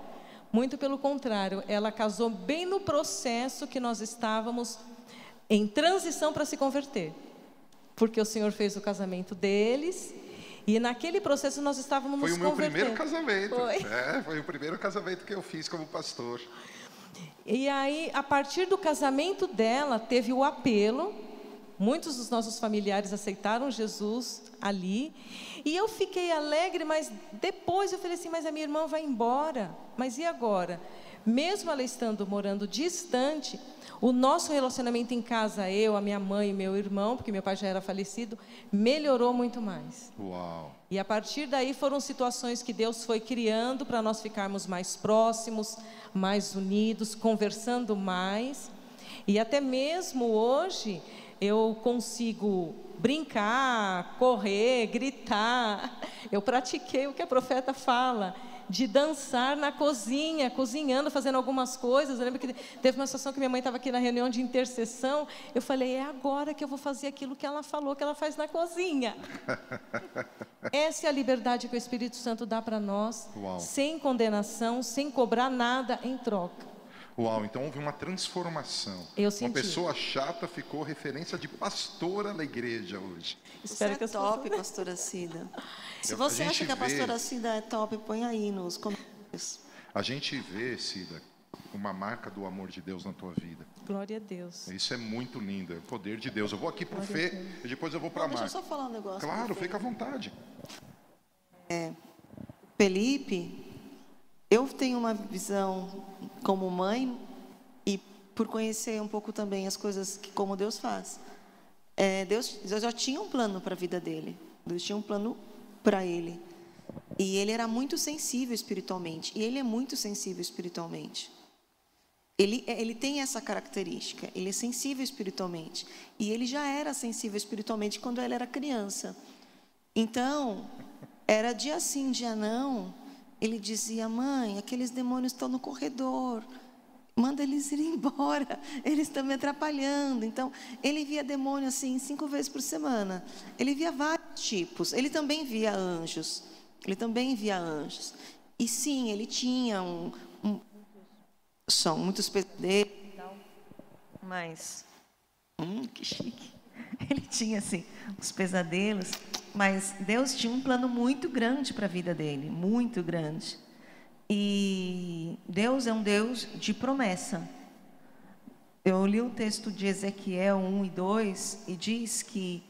[0.53, 4.79] Muito pelo contrário, ela casou bem no processo que nós estávamos
[5.49, 7.13] em transição para se converter.
[7.97, 10.13] Porque o Senhor fez o casamento deles
[10.67, 12.97] e naquele processo nós estávamos foi nos convertendo.
[12.97, 13.55] Foi o meu primeiro casamento.
[13.55, 13.93] Foi.
[13.93, 16.41] É, foi o primeiro casamento que eu fiz como pastor.
[17.47, 21.15] E aí, a partir do casamento dela, teve o apelo.
[21.79, 25.13] Muitos dos nossos familiares aceitaram Jesus ali.
[25.65, 29.71] E eu fiquei alegre, mas depois eu falei assim: mas a minha irmã vai embora.
[29.97, 30.81] Mas e agora?
[31.27, 33.61] Mesmo ela estando morando distante,
[34.05, 37.57] o nosso relacionamento em casa, eu, a minha mãe e meu irmão, porque meu pai
[37.57, 38.39] já era falecido,
[38.71, 40.13] melhorou muito mais.
[40.21, 40.73] Uau.
[40.91, 45.79] E a partir daí foram situações que Deus foi criando para nós ficarmos mais próximos,
[46.13, 48.71] mais unidos, conversando mais.
[49.27, 51.01] E até mesmo hoje
[51.41, 55.99] eu consigo brincar, correr, gritar.
[56.31, 58.37] Eu pratiquei o que a profeta fala
[58.69, 62.19] de dançar na cozinha, cozinhando, fazendo algumas coisas.
[62.19, 65.27] Eu lembro que teve uma situação que minha mãe estava aqui na reunião de intercessão.
[65.55, 68.37] Eu falei, é agora que eu vou fazer aquilo que ela falou que ela faz
[68.37, 69.17] na cozinha.
[70.73, 73.61] Essa é a liberdade que o Espírito Santo dá para nós, Uau.
[73.61, 76.74] sem condenação, sem cobrar nada em troca.
[77.17, 79.07] Uau, então houve uma transformação.
[79.17, 79.45] Eu senti.
[79.45, 83.39] Uma pessoa chata ficou referência de pastora na igreja hoje.
[83.63, 84.59] Espero Isso é que top, pessoas...
[84.59, 85.49] pastora Cida.
[86.03, 89.61] Se você acha que a pastora Cida é top, põe aí nos comentários.
[89.95, 91.23] A gente vê, Cida,
[91.73, 93.65] uma marca do amor de Deus na tua vida.
[93.87, 94.67] Glória a Deus.
[94.69, 96.51] Isso é muito lindo, é o poder de Deus.
[96.51, 97.33] Eu vou aqui para o Fê
[97.65, 98.43] e depois eu vou para a Marca.
[98.43, 99.21] Deixa eu só falar um negócio.
[99.21, 100.33] Claro, fica à vontade.
[101.69, 101.93] É,
[102.77, 103.64] Felipe,
[104.55, 106.05] eu tenho uma visão
[106.45, 107.19] como mãe
[107.85, 107.99] e
[108.37, 111.19] por conhecer um pouco também as coisas que como Deus faz.
[111.97, 114.37] É, Deus, Deus já tinha um plano para a vida dele.
[114.65, 115.37] Deus tinha um plano
[115.83, 116.41] para ele.
[117.19, 119.33] E ele era muito sensível espiritualmente.
[119.35, 121.33] E ele é muito sensível espiritualmente.
[122.39, 124.31] Ele, ele tem essa característica.
[124.37, 125.85] Ele é sensível espiritualmente.
[126.17, 129.17] E ele já era sensível espiritualmente quando ele era criança.
[129.97, 130.65] Então,
[131.27, 132.95] era dia sim, dia não.
[133.45, 136.43] Ele dizia: Mãe, aqueles demônios estão no corredor
[137.17, 140.25] manda eles ir embora, eles estão me atrapalhando.
[140.25, 140.53] Então,
[140.83, 143.25] ele via demônio assim cinco vezes por semana.
[143.59, 144.93] Ele via vários tipos.
[144.93, 146.43] Ele também via anjos.
[146.85, 148.15] Ele também via anjos.
[148.59, 150.61] E sim, ele tinha um, um
[151.69, 152.93] são muitos pesadelos,
[154.23, 154.85] mas
[155.61, 156.53] hum, que chique.
[157.11, 157.85] Ele tinha assim
[158.19, 159.11] os pesadelos,
[159.55, 163.57] mas Deus tinha um plano muito grande para a vida dele, muito grande.
[164.29, 167.49] E Deus é um Deus de promessa.
[168.85, 172.63] Eu li o texto de Ezequiel 1 e 2 e diz que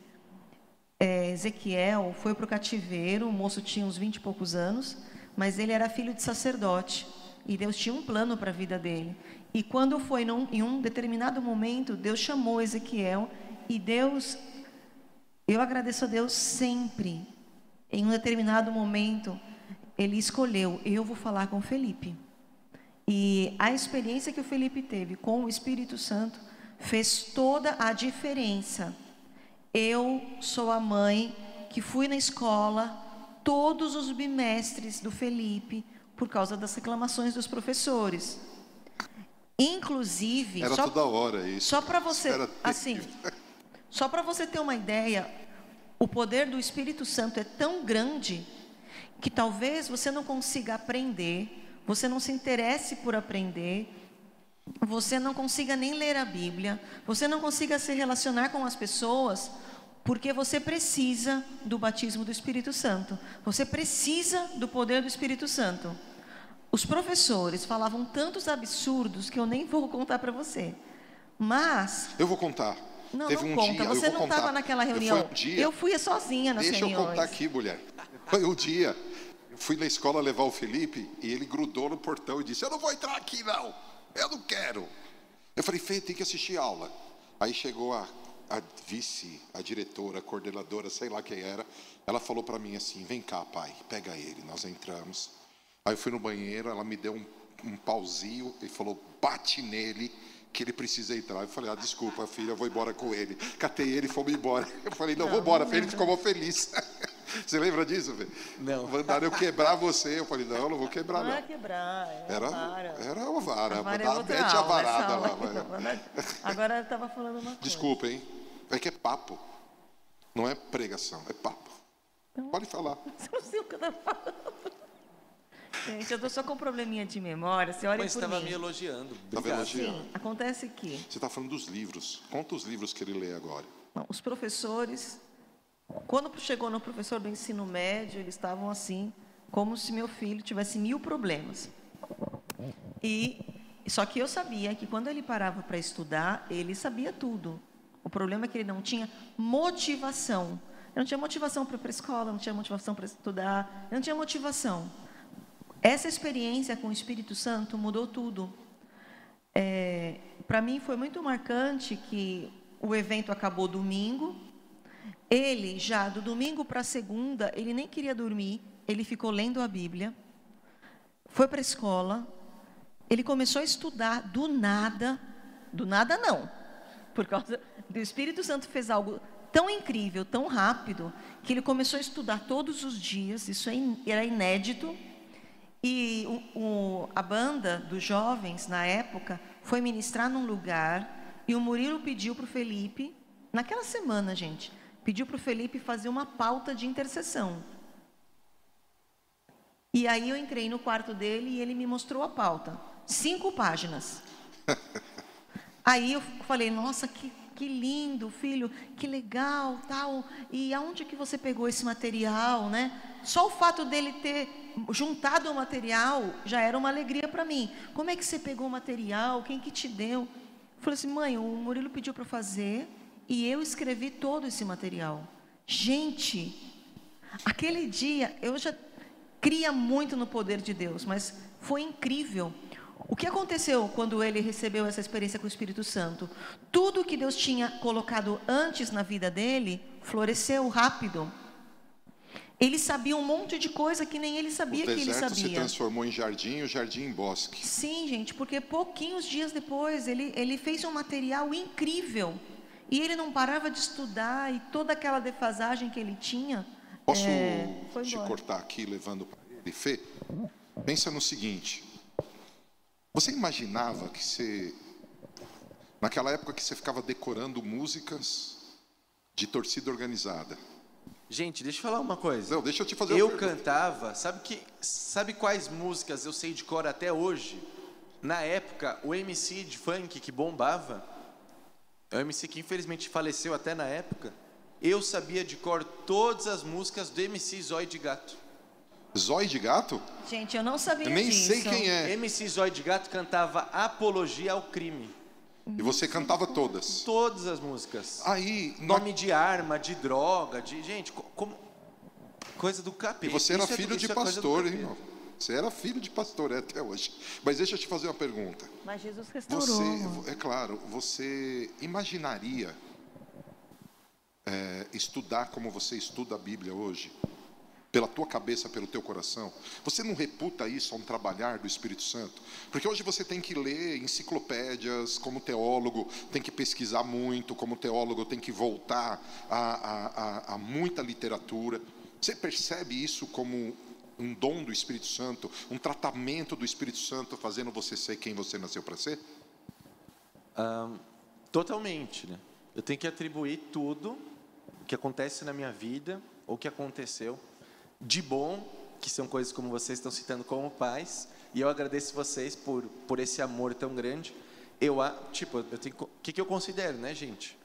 [1.00, 4.96] é, Ezequiel foi para o cativeiro, o moço tinha uns 20 e poucos anos,
[5.36, 7.06] mas ele era filho de sacerdote.
[7.46, 9.14] E Deus tinha um plano para a vida dele.
[9.52, 13.30] E quando foi num, em um determinado momento, Deus chamou Ezequiel
[13.68, 14.38] e Deus,
[15.46, 17.26] eu agradeço a Deus sempre.
[17.90, 19.38] Em um determinado momento,
[19.96, 22.16] ele escolheu, eu vou falar com Felipe.
[23.06, 26.40] E a experiência que o Felipe teve com o Espírito Santo
[26.78, 28.94] fez toda a diferença.
[29.72, 31.34] Eu sou a mãe
[31.70, 33.02] que fui na escola
[33.44, 35.84] todos os bimestres do Felipe
[36.16, 38.40] por causa das reclamações dos professores.
[39.58, 41.68] Inclusive, era só, toda hora isso.
[41.68, 42.30] Só para você,
[42.62, 43.00] assim,
[43.94, 45.24] só para você ter uma ideia,
[46.00, 48.44] o poder do Espírito Santo é tão grande
[49.20, 53.88] que talvez você não consiga aprender, você não se interesse por aprender,
[54.80, 59.48] você não consiga nem ler a Bíblia, você não consiga se relacionar com as pessoas,
[60.02, 63.16] porque você precisa do batismo do Espírito Santo.
[63.44, 65.96] Você precisa do poder do Espírito Santo.
[66.72, 70.74] Os professores falavam tantos absurdos que eu nem vou contar para você.
[71.38, 72.76] Mas Eu vou contar.
[73.14, 73.72] Não, Teve não um conta.
[73.72, 75.24] dia, eu você não estava naquela Eu reunião.
[75.30, 77.10] um dia- Eu fui sozinha nas Deixa eu reuniões.
[77.10, 77.80] contar aqui, mulher.
[78.26, 78.96] Foi um dia,
[79.50, 82.70] eu fui na escola levar o Felipe e ele grudou no portão e disse: Eu
[82.70, 83.74] não vou entrar aqui, não.
[84.14, 84.88] Eu não quero.
[85.56, 86.90] Eu falei: Fê, tem que assistir aula.
[87.38, 88.08] Aí chegou a,
[88.50, 91.64] a vice, a diretora, a coordenadora, sei lá quem era.
[92.06, 94.42] Ela falou para mim assim: Vem cá, pai, pega ele.
[94.44, 95.30] Nós entramos.
[95.84, 97.26] Aí eu fui no banheiro, ela me deu um,
[97.64, 100.10] um pauzinho e falou: Bate nele
[100.54, 101.40] que ele precisa entrar.
[101.40, 103.34] Eu falei, ah, desculpa, filha, eu vou embora com ele.
[103.58, 104.66] Catei ele e fomos embora.
[104.84, 105.66] Eu falei, não, vou embora.
[105.76, 106.70] Ele ficou mó feliz.
[107.44, 108.28] Você lembra disso, Fê?
[108.60, 108.86] Não.
[108.86, 110.20] Mandaram eu quebrar você.
[110.20, 111.36] Eu falei, não, não vou quebrar, Não não.
[111.36, 112.94] é quebrar, é Era, vara.
[113.00, 113.78] era uma vara.
[113.78, 115.28] A vara é outra mete a varada lá.
[115.36, 116.00] não.
[116.44, 117.58] Agora eu estava falando uma coisa.
[117.60, 118.22] Desculpa, hein?
[118.70, 119.36] É que é papo.
[120.32, 121.70] Não é pregação, é papo.
[122.52, 122.98] Pode falar.
[123.04, 124.83] Eu não sei o que eu estava falando.
[125.86, 127.72] Gente, eu estou só com um probleminha de memória.
[127.72, 128.46] Você olha Mas por estava mim.
[128.46, 129.14] me elogiando.
[129.30, 129.58] Tá Obrigado.
[129.60, 129.98] elogiando.
[130.02, 132.22] Sim, acontece que Você está falando dos livros.
[132.30, 133.66] Conta os livros que ele lê agora.
[133.94, 135.20] Não, os professores,
[136.06, 139.12] quando chegou no professor do ensino médio, eles estavam assim,
[139.50, 141.68] como se meu filho tivesse mil problemas.
[143.02, 143.38] E
[143.86, 147.60] só que eu sabia que quando ele parava para estudar, ele sabia tudo.
[148.02, 150.60] O problema é que ele não tinha motivação.
[150.94, 153.96] Ele não tinha motivação para ir para a escola, não tinha motivação para estudar, ele
[153.96, 154.90] não tinha motivação.
[155.86, 158.50] Essa experiência com o Espírito Santo mudou tudo.
[159.54, 160.16] É,
[160.46, 164.34] para mim foi muito marcante que o evento acabou domingo.
[165.28, 170.14] Ele já do domingo para segunda, ele nem queria dormir, ele ficou lendo a Bíblia.
[171.26, 172.26] Foi para a escola.
[173.10, 175.20] Ele começou a estudar do nada,
[175.70, 176.50] do nada não.
[177.14, 179.20] Por causa do Espírito Santo fez algo
[179.52, 183.74] tão incrível, tão rápido, que ele começou a estudar todos os dias, isso é
[184.06, 184.96] era inédito.
[185.86, 191.60] E o- o- a banda dos jovens, na época, foi ministrar num lugar e o
[191.60, 193.14] Murilo pediu para o Felipe,
[193.52, 194.72] naquela semana, gente,
[195.04, 197.62] pediu para o Felipe fazer uma pauta de intercessão.
[199.92, 202.80] E aí eu entrei no quarto dele e ele me mostrou a pauta.
[203.06, 204.22] Cinco páginas.
[205.84, 210.24] Aí eu falei, nossa, que, que lindo, filho, que legal, tal.
[210.50, 212.90] E aonde que você pegou esse material, né?
[213.22, 217.70] Só o fato dele ter juntado o material já era uma alegria para mim.
[217.92, 219.42] Como é que você pegou o material?
[219.42, 220.22] Quem que te deu?
[220.22, 222.88] Eu falei assim, mãe, o Murilo pediu para fazer
[223.28, 225.26] e eu escrevi todo esse material.
[225.66, 226.74] Gente,
[227.44, 228.74] aquele dia eu já
[229.40, 232.52] cria muito no poder de Deus, mas foi incrível.
[233.06, 236.28] O que aconteceu quando ele recebeu essa experiência com o Espírito Santo?
[236.72, 241.30] Tudo que Deus tinha colocado antes na vida dele floresceu rápido.
[242.58, 245.40] Ele sabia um monte de coisa que nem ele sabia o que ele deserto se
[245.42, 245.56] sabia.
[245.56, 247.66] transformou em jardim o jardim em bosque.
[247.66, 252.38] Sim, gente, porque pouquinhos dias depois ele, ele fez um material incrível.
[252.90, 256.64] E ele não parava de estudar e toda aquela defasagem que ele tinha.
[257.04, 258.28] Posso é, foi te embora.
[258.28, 259.72] cortar aqui levando para ele?
[259.72, 260.00] Fê,
[260.84, 261.82] pensa no seguinte.
[263.12, 264.74] Você imaginava que você,
[266.00, 268.58] naquela época que você ficava decorando músicas
[269.34, 270.56] de torcida organizada?
[271.28, 272.54] Gente, deixa eu falar uma coisa.
[272.54, 273.56] Não, deixa eu te fazer Eu uma pergunta.
[273.56, 277.60] cantava, sabe que sabe quais músicas eu sei de cor até hoje?
[278.22, 281.04] Na época, o MC de funk que bombava,
[282.10, 284.32] é o MC que infelizmente faleceu até na época,
[284.80, 288.36] eu sabia de cor todas as músicas do MC Zóio de Gato.
[289.16, 290.02] Zóio de gato?
[290.28, 291.46] Gente, eu não sabia Eu nem disso.
[291.46, 292.10] sei quem é.
[292.12, 295.08] MC Zóio de Gato cantava Apologia ao Crime.
[295.66, 297.00] E você cantava todas.
[297.04, 298.20] Todas as músicas.
[298.26, 300.82] Aí, no- Nome de arma, de droga, de.
[300.82, 301.56] Gente, co- como.
[302.58, 303.32] Coisa do e capeta.
[303.32, 304.96] você era Isso é- filho de é do pastor, irmão?
[305.38, 307.12] Você era filho de pastor é, até hoje.
[307.42, 308.68] Mas deixa eu te fazer uma pergunta.
[308.84, 309.66] Mas Jesus restaurou.
[309.66, 312.74] Você, é claro, você imaginaria
[314.46, 317.10] é, estudar como você estuda a Bíblia hoje?
[317.94, 319.52] Pela tua cabeça, pelo teu coração?
[319.84, 322.42] Você não reputa isso a um trabalhar do Espírito Santo?
[322.72, 328.24] Porque hoje você tem que ler enciclopédias como teólogo, tem que pesquisar muito como teólogo,
[328.24, 331.80] tem que voltar a, a, a, a muita literatura.
[332.20, 333.76] Você percebe isso como
[334.18, 338.58] um dom do Espírito Santo, um tratamento do Espírito Santo fazendo você ser quem você
[338.58, 339.20] nasceu para ser?
[340.56, 340.98] Ahn,
[341.52, 342.40] totalmente, né?
[342.74, 344.18] Eu tenho que atribuir tudo
[344.84, 347.38] que acontece na minha vida, ou que aconteceu,
[348.00, 348.66] de bom,
[349.00, 353.18] que são coisas como vocês estão citando como pais, e eu agradeço vocês por, por
[353.18, 354.34] esse amor tão grande.
[354.80, 354.96] Eu,
[355.32, 357.56] tipo, eu tenho, o que, que eu considero, né, gente?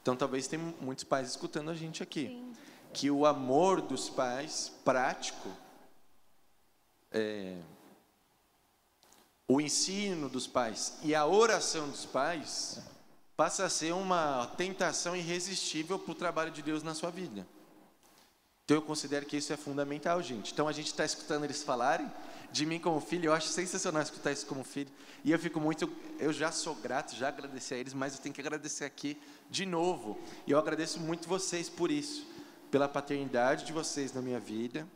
[0.00, 2.52] Então, talvez tem muitos pais escutando a gente aqui.
[2.92, 5.50] Que o amor dos pais, prático,
[7.12, 7.58] é,
[9.46, 12.80] o ensino dos pais e a oração dos pais
[13.36, 17.46] passa a ser uma tentação irresistível para o trabalho de Deus na sua vida.
[18.68, 20.52] Então eu considero que isso é fundamental, gente.
[20.52, 22.06] Então a gente está escutando eles falarem
[22.52, 24.90] de mim como filho, eu acho sensacional escutar isso como filho.
[25.24, 28.34] E eu fico muito, eu já sou grato, já agradeci a eles, mas eu tenho
[28.34, 29.16] que agradecer aqui
[29.48, 30.18] de novo.
[30.46, 32.26] E eu agradeço muito vocês por isso,
[32.70, 34.86] pela paternidade de vocês na minha vida,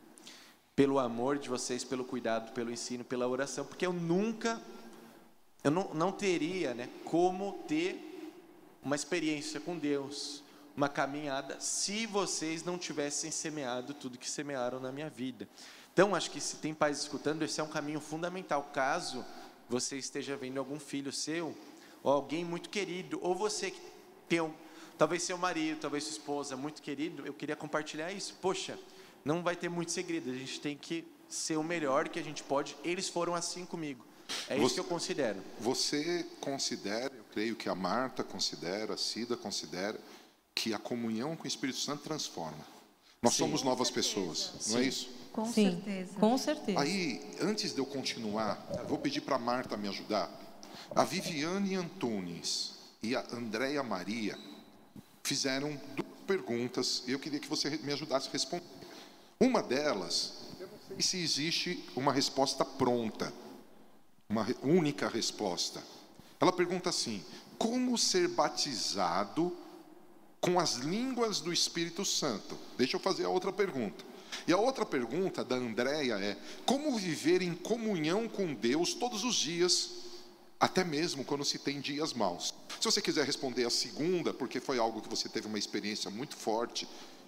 [0.75, 4.61] pelo amor de vocês, pelo cuidado, pelo ensino, pela oração, porque eu nunca,
[5.63, 8.31] eu não, não teria, né, como ter
[8.83, 10.43] uma experiência com Deus,
[10.75, 15.47] uma caminhada, se vocês não tivessem semeado tudo que semearam na minha vida.
[15.93, 18.71] Então, acho que se tem pais escutando, esse é um caminho fundamental.
[18.73, 19.23] Caso
[19.69, 21.55] você esteja vendo algum filho seu,
[22.01, 23.81] ou alguém muito querido, ou você que
[24.27, 24.51] tem, um,
[24.97, 28.35] talvez seu marido, talvez sua esposa muito querido, eu queria compartilhar isso.
[28.41, 28.77] Poxa,
[29.23, 32.43] não vai ter muito segredo, a gente tem que ser o melhor que a gente
[32.43, 32.75] pode.
[32.83, 34.03] Eles foram assim comigo.
[34.49, 35.41] É você, isso que eu considero.
[35.59, 39.99] Você considera, eu creio que a Marta considera, a Cida considera,
[40.53, 42.65] que a comunhão com o Espírito Santo transforma.
[43.21, 43.39] Nós Sim.
[43.39, 45.09] somos novas pessoas, não é isso?
[45.31, 46.19] Com Sim, certeza.
[46.19, 46.79] com certeza.
[46.79, 50.29] Aí, antes de eu continuar, eu vou pedir para a Marta me ajudar.
[50.95, 54.37] A Viviane Antunes e a Andréia Maria
[55.23, 58.63] fizeram duas perguntas e eu queria que você me ajudasse a responder.
[59.39, 60.33] Uma delas,
[60.87, 63.33] sei se existe uma resposta pronta,
[64.29, 65.81] uma única resposta.
[66.39, 67.23] Ela pergunta assim:
[67.57, 69.55] como ser batizado
[70.43, 72.57] com as línguas do Espírito Santo?
[72.77, 74.03] Deixa eu fazer a outra pergunta.
[74.45, 79.35] E a outra pergunta da Andréia é: como viver em comunhão com Deus todos os
[79.35, 79.89] dias,
[80.59, 82.53] até mesmo quando se tem dias maus?
[82.77, 86.35] Se você quiser responder a segunda, porque foi algo que você teve uma experiência muito
[86.35, 86.85] forte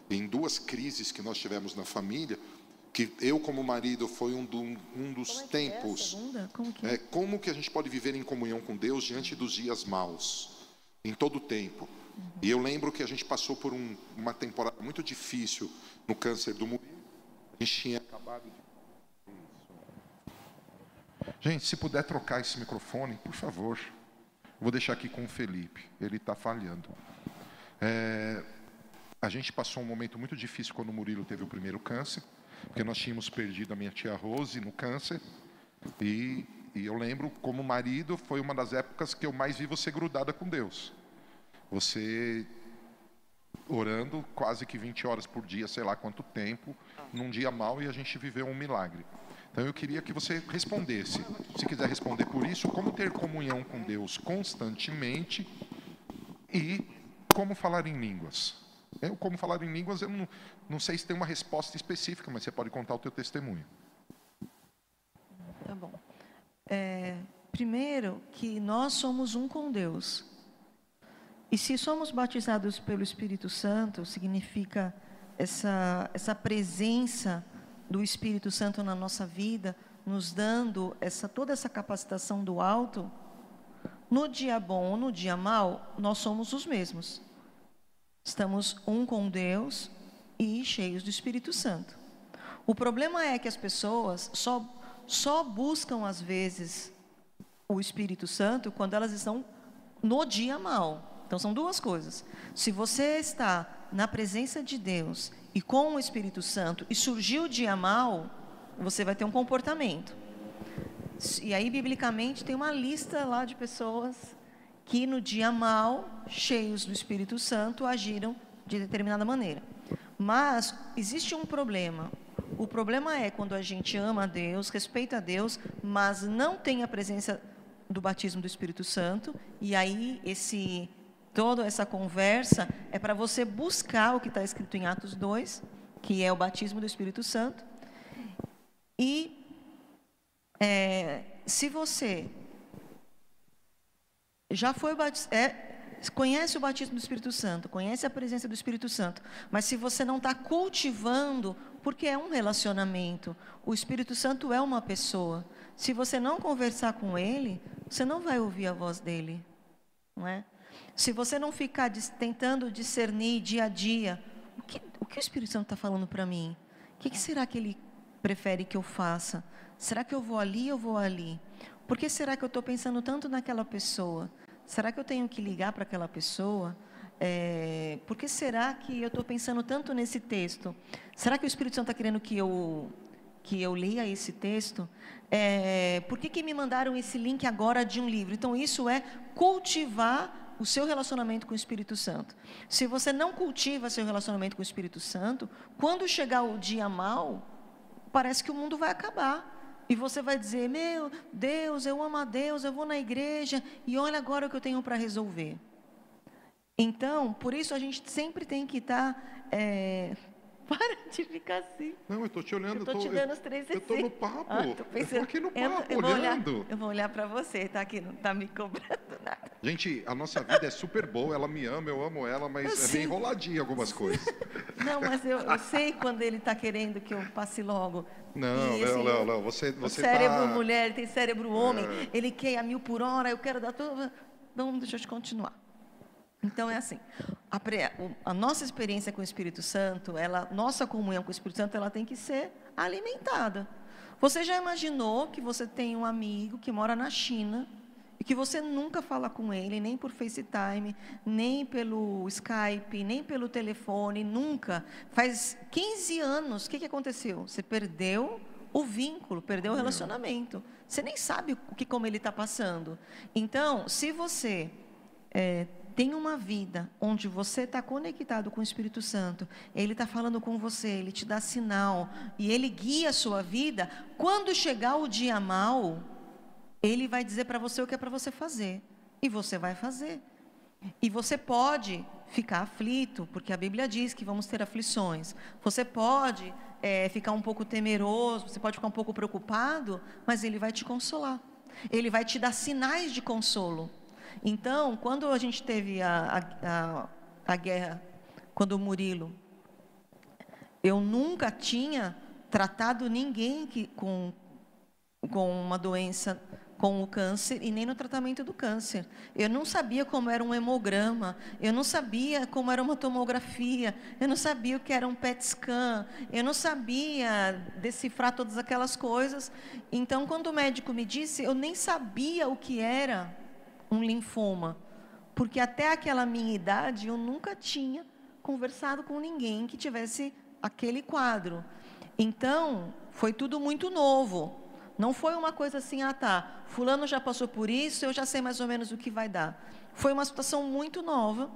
[0.09, 2.37] em duas crises que nós tivemos na família,
[2.91, 6.09] que eu como marido foi um, do- um dos tempos.
[6.11, 6.49] Segunda?
[6.53, 9.53] Como que É, como que a gente pode viver em comunhão com Deus diante dos
[9.53, 10.49] dias maus,
[11.05, 11.87] em todo o tempo?
[12.41, 15.71] E eu lembro que a gente passou por um- uma temporada muito difícil
[16.07, 16.95] no câncer do Murilo.
[17.59, 18.65] A gente tinha acabado de.
[21.41, 23.79] Gente, se puder trocar esse microfone, por favor.
[24.59, 26.89] Vou deixar aqui com o Felipe, ele está falhando.
[27.81, 28.43] É,
[29.21, 32.23] a gente passou um momento muito difícil quando o Murilo teve o primeiro câncer,
[32.67, 35.19] porque nós tínhamos perdido a minha tia Rose no câncer.
[36.01, 39.91] E, e eu lembro, como marido, foi uma das épocas que eu mais vi você
[39.91, 40.93] grudada com Deus.
[41.75, 42.47] Você
[43.67, 46.73] orando quase que 20 horas por dia, sei lá quanto tempo,
[47.11, 49.05] num dia mal e a gente viveu um milagre.
[49.51, 51.21] Então eu queria que você respondesse,
[51.57, 55.45] se quiser responder por isso, como ter comunhão com Deus constantemente
[56.53, 56.87] e
[57.33, 58.55] como falar em línguas.
[59.01, 60.29] Eu, como falar em línguas, eu não,
[60.69, 63.65] não sei se tem uma resposta específica, mas você pode contar o teu testemunho.
[65.65, 65.91] Tá bom.
[66.69, 67.17] É,
[67.51, 70.33] primeiro, que nós somos um com Deus.
[71.55, 74.93] E se somos batizados pelo Espírito Santo, significa
[75.37, 77.45] essa, essa presença
[77.89, 79.73] do Espírito Santo na nossa vida,
[80.05, 83.09] nos dando essa, toda essa capacitação do alto.
[84.11, 87.21] No dia bom ou no dia mal, nós somos os mesmos.
[88.21, 89.89] Estamos um com Deus
[90.37, 91.97] e cheios do Espírito Santo.
[92.67, 94.61] O problema é que as pessoas só,
[95.07, 96.91] só buscam, às vezes,
[97.65, 99.45] o Espírito Santo quando elas estão
[100.03, 101.14] no dia mal.
[101.25, 102.23] Então, são duas coisas.
[102.53, 107.49] Se você está na presença de Deus e com o Espírito Santo e surgiu o
[107.49, 108.29] dia mal,
[108.77, 110.15] você vai ter um comportamento.
[111.41, 114.35] E aí, biblicamente, tem uma lista lá de pessoas
[114.83, 119.63] que no dia mal, cheios do Espírito Santo, agiram de determinada maneira.
[120.17, 122.11] Mas existe um problema.
[122.57, 126.83] O problema é quando a gente ama a Deus, respeita a Deus, mas não tem
[126.83, 127.41] a presença
[127.89, 130.89] do batismo do Espírito Santo, e aí esse
[131.35, 135.61] toda essa conversa é para você buscar o que está escrito em Atos 2,
[136.01, 137.63] que é o batismo do Espírito Santo.
[138.97, 139.45] E
[140.59, 142.29] é, se você
[144.49, 145.75] já foi batizado, é,
[146.13, 149.21] conhece o batismo do Espírito Santo, conhece a presença do Espírito Santo,
[149.51, 154.81] mas se você não está cultivando, porque é um relacionamento, o Espírito Santo é uma
[154.81, 155.45] pessoa.
[155.75, 159.43] Se você não conversar com ele, você não vai ouvir a voz dele,
[160.15, 160.45] não é?
[160.95, 164.23] Se você não ficar tentando discernir dia a dia,
[164.57, 166.55] o que o, que o Espírito Santo está falando para mim?
[166.95, 167.77] O que, que será que ele
[168.21, 169.43] prefere que eu faça?
[169.77, 171.39] Será que eu vou ali ou vou ali?
[171.87, 174.31] Por que será que eu estou pensando tanto naquela pessoa?
[174.65, 176.75] Será que eu tenho que ligar para aquela pessoa?
[177.19, 180.75] É, por que será que eu estou pensando tanto nesse texto?
[181.15, 182.91] Será que o Espírito Santo está querendo que eu
[183.43, 184.89] que eu leia esse texto,
[185.29, 188.33] é, por que, que me mandaram esse link agora de um livro?
[188.33, 189.01] Então, isso é
[189.35, 192.35] cultivar o seu relacionamento com o Espírito Santo.
[192.69, 197.45] Se você não cultiva seu relacionamento com o Espírito Santo, quando chegar o dia mal,
[198.11, 199.53] parece que o mundo vai acabar.
[199.87, 203.97] E você vai dizer: Meu Deus, eu amo a Deus, eu vou na igreja e
[203.97, 205.57] olha agora o que eu tenho para resolver.
[206.77, 209.13] Então, por isso a gente sempre tem que estar.
[209.13, 210.15] Tá, é...
[210.67, 211.93] Para de ficar assim.
[212.09, 212.77] Não, eu estou te olhando.
[212.77, 214.45] Eu estou te dando os três Eu estou no papo.
[214.49, 216.55] Ah, tô pensando, eu estou aqui no papo, eu, eu olhando.
[216.55, 219.51] Olhar, eu vou olhar para você, tá aqui, não está me cobrando nada.
[219.61, 222.93] Gente, a nossa vida é super boa, ela me ama, eu amo ela, mas é
[222.93, 224.25] bem enroladinha algumas coisas.
[224.83, 228.05] Não, mas eu, eu sei quando ele está querendo que eu passe logo.
[228.35, 230.47] Não, E, assim, não, não, não, você, você cérebro tá...
[230.47, 232.09] mulher, tem cérebro homem, É.
[232.13, 234.11] ele quer a mil por hora, eu quero dar tudo.
[234.53, 235.53] Então, deixa eu te continuar.
[236.43, 236.99] Então é assim,
[237.51, 237.59] a,
[238.23, 241.89] a nossa experiência com o Espírito Santo, ela, nossa comunhão com o Espírito Santo, ela
[241.89, 243.67] tem que ser alimentada.
[244.19, 247.67] Você já imaginou que você tem um amigo que mora na China
[248.19, 253.49] e que você nunca fala com ele, nem por FaceTime, nem pelo Skype, nem pelo
[253.49, 254.85] telefone, nunca.
[255.11, 257.41] Faz 15 anos, o que, que aconteceu?
[257.47, 258.39] Você perdeu
[258.71, 260.63] o vínculo, perdeu o relacionamento.
[260.87, 262.97] Você nem sabe o que como ele está passando.
[263.33, 264.69] Então, se você
[265.31, 270.41] é, tem uma vida onde você está conectado com o Espírito Santo, ele está falando
[270.41, 273.89] com você, ele te dá sinal e ele guia a sua vida.
[274.17, 276.03] Quando chegar o dia mal,
[276.83, 278.81] ele vai dizer para você o que é para você fazer
[279.21, 280.21] e você vai fazer.
[281.01, 285.33] E você pode ficar aflito, porque a Bíblia diz que vamos ter aflições.
[285.63, 290.59] Você pode é, ficar um pouco temeroso, você pode ficar um pouco preocupado, mas Ele
[290.59, 291.39] vai te consolar.
[291.89, 293.89] Ele vai te dar sinais de consolo.
[294.43, 297.09] Então, quando a gente teve a, a,
[297.45, 298.01] a, guerra,
[298.53, 299.33] quando o Murilo,
[300.83, 302.15] eu nunca tinha
[302.49, 304.31] tratado ninguém que, com,
[305.29, 306.41] com uma doença
[306.77, 309.05] com o câncer e nem no tratamento do câncer.
[309.35, 314.27] Eu não sabia como era um hemograma, eu não sabia como era uma tomografia, eu
[314.27, 319.51] não sabia o que era um PET scan, eu não sabia decifrar todas aquelas coisas.
[319.91, 323.35] Então, quando o médico me disse, eu nem sabia o que era
[323.89, 324.77] um linfoma,
[325.33, 328.05] porque até aquela minha idade eu nunca tinha
[328.41, 331.63] conversado com ninguém que tivesse aquele quadro.
[332.17, 334.61] Então, foi tudo muito novo.
[334.97, 338.41] Não foi uma coisa assim, ah tá, fulano já passou por isso, eu já sei
[338.41, 339.61] mais ou menos o que vai dar.
[339.93, 341.49] Foi uma situação muito nova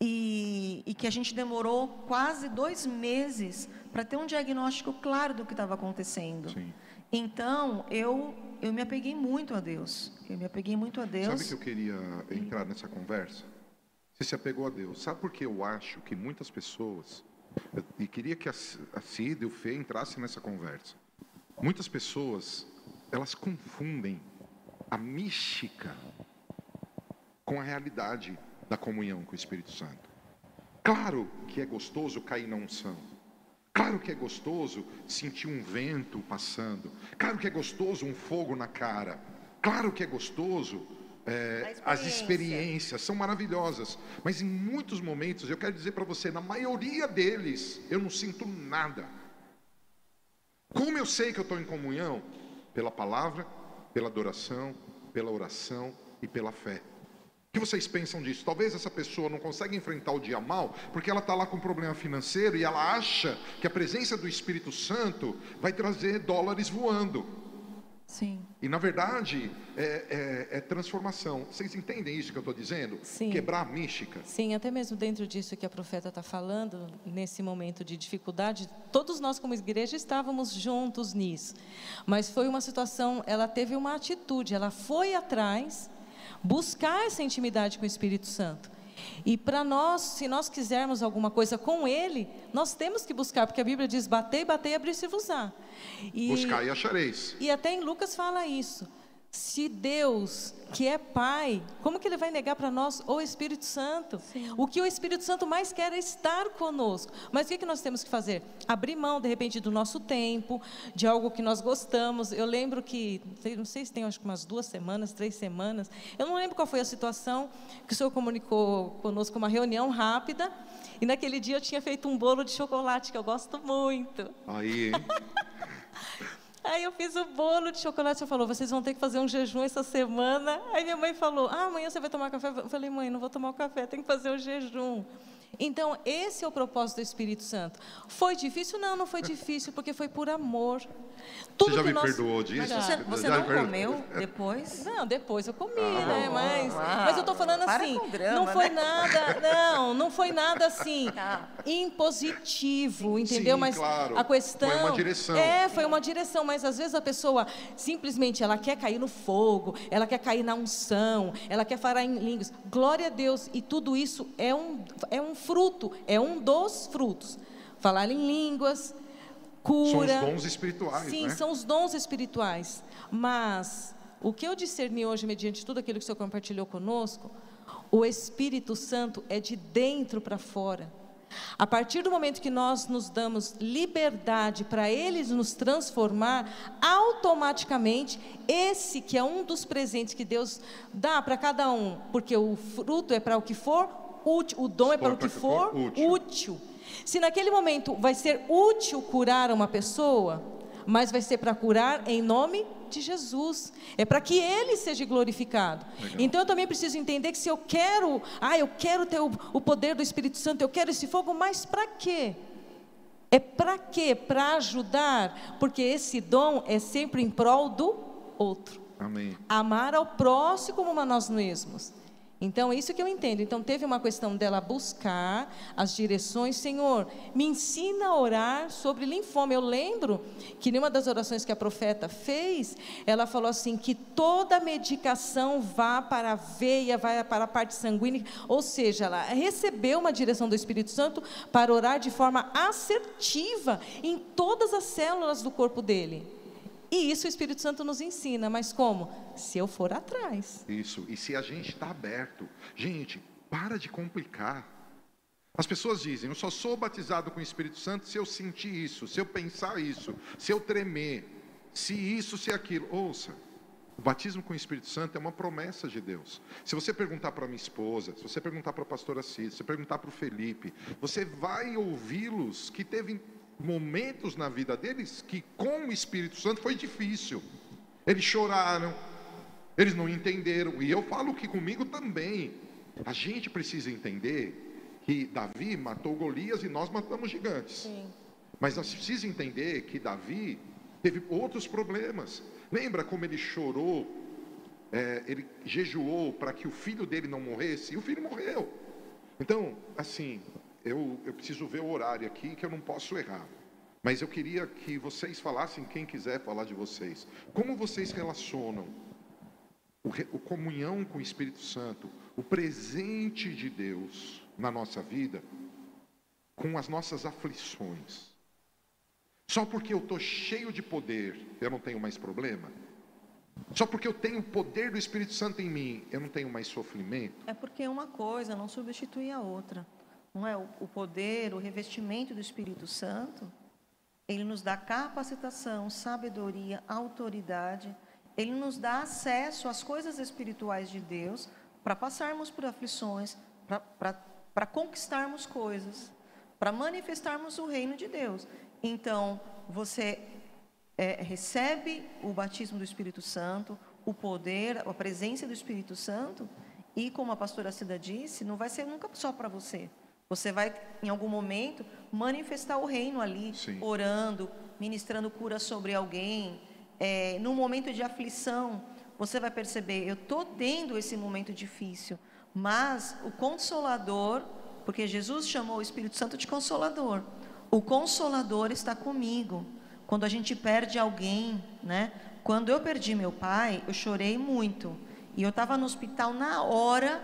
[0.00, 5.44] e, e que a gente demorou quase dois meses para ter um diagnóstico claro do
[5.44, 6.50] que estava acontecendo.
[6.50, 6.72] Sim.
[7.10, 8.34] Então, eu,
[8.66, 10.12] eu me apeguei muito a Deus.
[10.28, 11.26] Eu me apeguei muito a Deus.
[11.26, 11.98] Sabe que eu queria
[12.30, 13.44] entrar nessa conversa?
[14.12, 15.02] Você se apegou a Deus.
[15.02, 17.24] Sabe por que eu acho que muitas pessoas,
[17.98, 20.94] e queria que a Cida e o Fê entrassem nessa conversa.
[21.60, 22.66] Muitas pessoas,
[23.10, 24.20] elas confundem
[24.90, 25.94] a mística
[27.44, 28.38] com a realidade
[28.68, 30.10] da comunhão com o Espírito Santo.
[30.82, 32.96] Claro que é gostoso cair na unção.
[33.76, 36.90] Claro que é gostoso sentir um vento passando.
[37.18, 39.20] Claro que é gostoso um fogo na cara.
[39.60, 40.80] Claro que é gostoso.
[41.26, 42.08] é, A as experiência.
[42.08, 43.98] experiências são maravilhosas.
[44.24, 48.46] Mas em muitos momentos, eu quero dizer para você, na maioria deles, eu não sinto
[48.48, 49.06] nada.
[50.72, 52.22] Como eu sei que eu estou em comunhão?
[52.72, 53.44] Pela palavra,
[53.92, 54.74] pela adoração,
[55.12, 56.80] pela oração e pela fé.
[57.56, 58.44] Que vocês pensam disso?
[58.44, 61.60] Talvez essa pessoa não consiga enfrentar o dia mal porque ela está lá com um
[61.60, 67.24] problema financeiro e ela acha que a presença do Espírito Santo vai trazer dólares voando.
[68.06, 68.40] Sim.
[68.60, 71.46] E na verdade é, é- é transformação.
[71.50, 72.98] Vocês entendem isso que eu estou dizendo?
[73.02, 73.30] Sim.
[73.30, 74.20] Quebrar a mística.
[74.22, 79.18] Sim, até mesmo dentro disso que a profeta está falando, nesse momento de dificuldade, todos
[79.18, 81.54] nós como igreja estávamos juntos nisso.
[82.04, 85.88] Mas foi uma situação, ela teve uma atitude, ela foi atrás,
[86.42, 88.70] buscar essa intimidade com o Espírito Santo.
[89.24, 93.60] E para nós, se nós quisermos alguma coisa com Ele, nós temos que buscar, porque
[93.60, 95.52] a Bíblia diz: batei, batei, abrir-se-vos-á.
[96.14, 97.36] E, Buscar e achareis.
[97.38, 98.88] e até em Lucas fala isso.
[99.36, 104.20] Se Deus, que é Pai, como que Ele vai negar para nós o Espírito Santo?
[104.56, 107.12] O que o Espírito Santo mais quer é estar conosco.
[107.30, 108.42] Mas o que, que nós temos que fazer?
[108.66, 110.60] Abrir mão, de repente, do nosso tempo,
[110.94, 112.32] de algo que nós gostamos.
[112.32, 113.20] Eu lembro que,
[113.58, 116.66] não sei se tem acho que umas duas semanas, três semanas, eu não lembro qual
[116.66, 117.50] foi a situação
[117.86, 120.50] que o Senhor comunicou conosco, uma reunião rápida,
[120.98, 124.30] e naquele dia eu tinha feito um bolo de chocolate, que eu gosto muito.
[124.46, 124.92] Aí, hein?
[126.66, 129.28] Aí eu fiz o bolo de chocolate, você falou, vocês vão ter que fazer um
[129.28, 130.60] jejum essa semana.
[130.72, 132.48] Aí minha mãe falou, ah, amanhã você vai tomar café?
[132.48, 135.04] Eu falei, mãe, não vou tomar o café, tem que fazer o jejum.
[135.58, 137.78] Então, esse é o propósito do Espírito Santo.
[138.08, 138.78] Foi difícil?
[138.78, 140.82] Não, não foi difícil, porque foi por amor.
[141.56, 142.02] Tudo você já me nós...
[142.04, 142.74] perdoou disso?
[142.74, 144.84] Mas você, você não comeu depois?
[144.96, 146.30] Não, depois eu comi, ah, né?
[146.32, 148.82] Mas, ah, mas eu estou falando assim, drama, não foi né?
[148.82, 151.48] nada, não, não foi nada assim tá.
[151.64, 153.56] impositivo, entendeu?
[153.56, 154.18] Sim, mas claro.
[154.18, 155.36] a questão foi uma direção.
[155.36, 157.46] É, foi uma direção, mas às vezes a pessoa
[157.76, 162.18] simplesmente ela quer cair no fogo, ela quer cair na unção, ela quer falar em
[162.18, 162.52] línguas.
[162.70, 167.38] Glória a Deus, e tudo isso é um é um fruto, é um dos frutos.
[167.80, 168.94] Falar em línguas,
[169.66, 170.20] cura.
[170.20, 171.10] São os dons espirituais.
[171.10, 171.34] Sim, né?
[171.34, 172.82] são os dons espirituais.
[173.10, 177.30] Mas o que eu discerni hoje, mediante tudo aquilo que o Senhor compartilhou conosco,
[177.90, 180.92] o Espírito Santo é de dentro para fora.
[181.58, 186.48] A partir do momento que nós nos damos liberdade para Ele nos transformar,
[186.80, 190.60] automaticamente, esse que é um dos presentes que Deus
[190.94, 193.88] dá para cada um, porque o fruto é para o que for
[194.24, 196.60] útil, o dom é para o que for útil.
[197.04, 200.42] Se naquele momento vai ser útil curar uma pessoa,
[200.86, 203.72] mas vai ser para curar em nome de Jesus.
[203.98, 205.84] É para que ele seja glorificado.
[206.00, 206.20] Legal.
[206.20, 209.60] Então eu também preciso entender que se eu quero, ah, eu quero ter o, o
[209.60, 212.36] poder do Espírito Santo, eu quero esse fogo, mas para quê?
[213.30, 214.14] É para quê?
[214.14, 217.96] Para ajudar, porque esse dom é sempre em prol do
[218.38, 218.80] outro.
[218.98, 219.36] Amém.
[219.48, 221.92] Amar ao próximo como a nós mesmos.
[222.38, 223.40] Então, é isso que eu entendo.
[223.40, 226.56] Então, teve uma questão dela buscar as direções.
[226.56, 229.54] Senhor, me ensina a orar sobre linfoma.
[229.54, 230.20] Eu lembro
[230.60, 232.76] que numa das orações que a profeta fez,
[233.06, 238.22] ela falou assim: que toda medicação vá para a veia, vá para a parte sanguínea.
[238.46, 244.18] Ou seja, ela recebeu uma direção do Espírito Santo para orar de forma assertiva em
[244.18, 246.35] todas as células do corpo dele.
[246.96, 249.12] E isso o Espírito Santo nos ensina, mas como?
[249.36, 250.64] Se eu for atrás.
[250.66, 252.48] Isso, e se a gente está aberto.
[252.74, 254.66] Gente, para de complicar.
[255.58, 259.06] As pessoas dizem: Eu só sou batizado com o Espírito Santo se eu sentir isso,
[259.06, 261.28] se eu pensar isso, se eu tremer,
[261.74, 262.88] se isso, se aquilo.
[262.90, 263.34] Ouça,
[263.98, 266.40] o batismo com o Espírito Santo é uma promessa de Deus.
[266.64, 269.64] Se você perguntar para minha esposa, se você perguntar para a pastora Cid, se você
[269.64, 273.20] perguntar para o Felipe, você vai ouvi-los que teve
[273.58, 277.42] momentos na vida deles que com o Espírito Santo foi difícil.
[278.06, 278.94] Eles choraram,
[279.76, 282.54] eles não entenderam, e eu falo que comigo também.
[283.04, 287.82] A gente precisa entender que Davi matou Golias e nós matamos gigantes.
[287.82, 288.06] Sim.
[288.58, 290.58] Mas nós precisamos entender que Davi
[291.02, 292.42] teve outros problemas.
[292.72, 294.06] Lembra como ele chorou,
[294.90, 298.72] é, ele jejuou para que o filho dele não morresse, e o filho morreu.
[299.38, 300.40] Então, assim,
[300.86, 303.46] eu, eu preciso ver o horário aqui que eu não posso errar.
[304.04, 308.86] Mas eu queria que vocês falassem, quem quiser falar de vocês, como vocês relacionam
[310.04, 315.42] o, o comunhão com o Espírito Santo, o presente de Deus na nossa vida,
[316.54, 318.30] com as nossas aflições.
[319.50, 322.70] Só porque eu estou cheio de poder, eu não tenho mais problema?
[323.72, 326.68] Só porque eu tenho o poder do Espírito Santo em mim, eu não tenho mais
[326.68, 327.44] sofrimento?
[327.48, 329.84] É porque uma coisa não substitui a outra
[330.36, 330.56] não é?
[330.56, 333.50] O poder, o revestimento do Espírito Santo,
[334.28, 337.96] ele nos dá capacitação, sabedoria, autoridade,
[338.36, 341.48] ele nos dá acesso às coisas espirituais de Deus
[341.82, 343.36] para passarmos por aflições,
[344.54, 346.12] para conquistarmos coisas,
[346.58, 348.46] para manifestarmos o reino de Deus.
[348.82, 350.20] Então, você
[350.98, 356.46] é, recebe o batismo do Espírito Santo, o poder, a presença do Espírito Santo,
[356.94, 359.88] e como a pastora Cida disse, não vai ser nunca só para você.
[360.28, 360.74] Você vai,
[361.04, 363.78] em algum momento, manifestar o reino ali, Sim.
[363.80, 364.50] orando,
[364.80, 366.60] ministrando cura sobre alguém.
[366.98, 368.82] É, no momento de aflição,
[369.16, 372.18] você vai perceber: eu estou tendo esse momento difícil,
[372.52, 374.42] mas o Consolador,
[374.84, 377.22] porque Jesus chamou o Espírito Santo de Consolador,
[377.70, 379.64] o Consolador está comigo.
[380.08, 382.10] Quando a gente perde alguém, né?
[382.42, 384.96] Quando eu perdi meu pai, eu chorei muito.
[385.36, 387.22] E eu estava no hospital na hora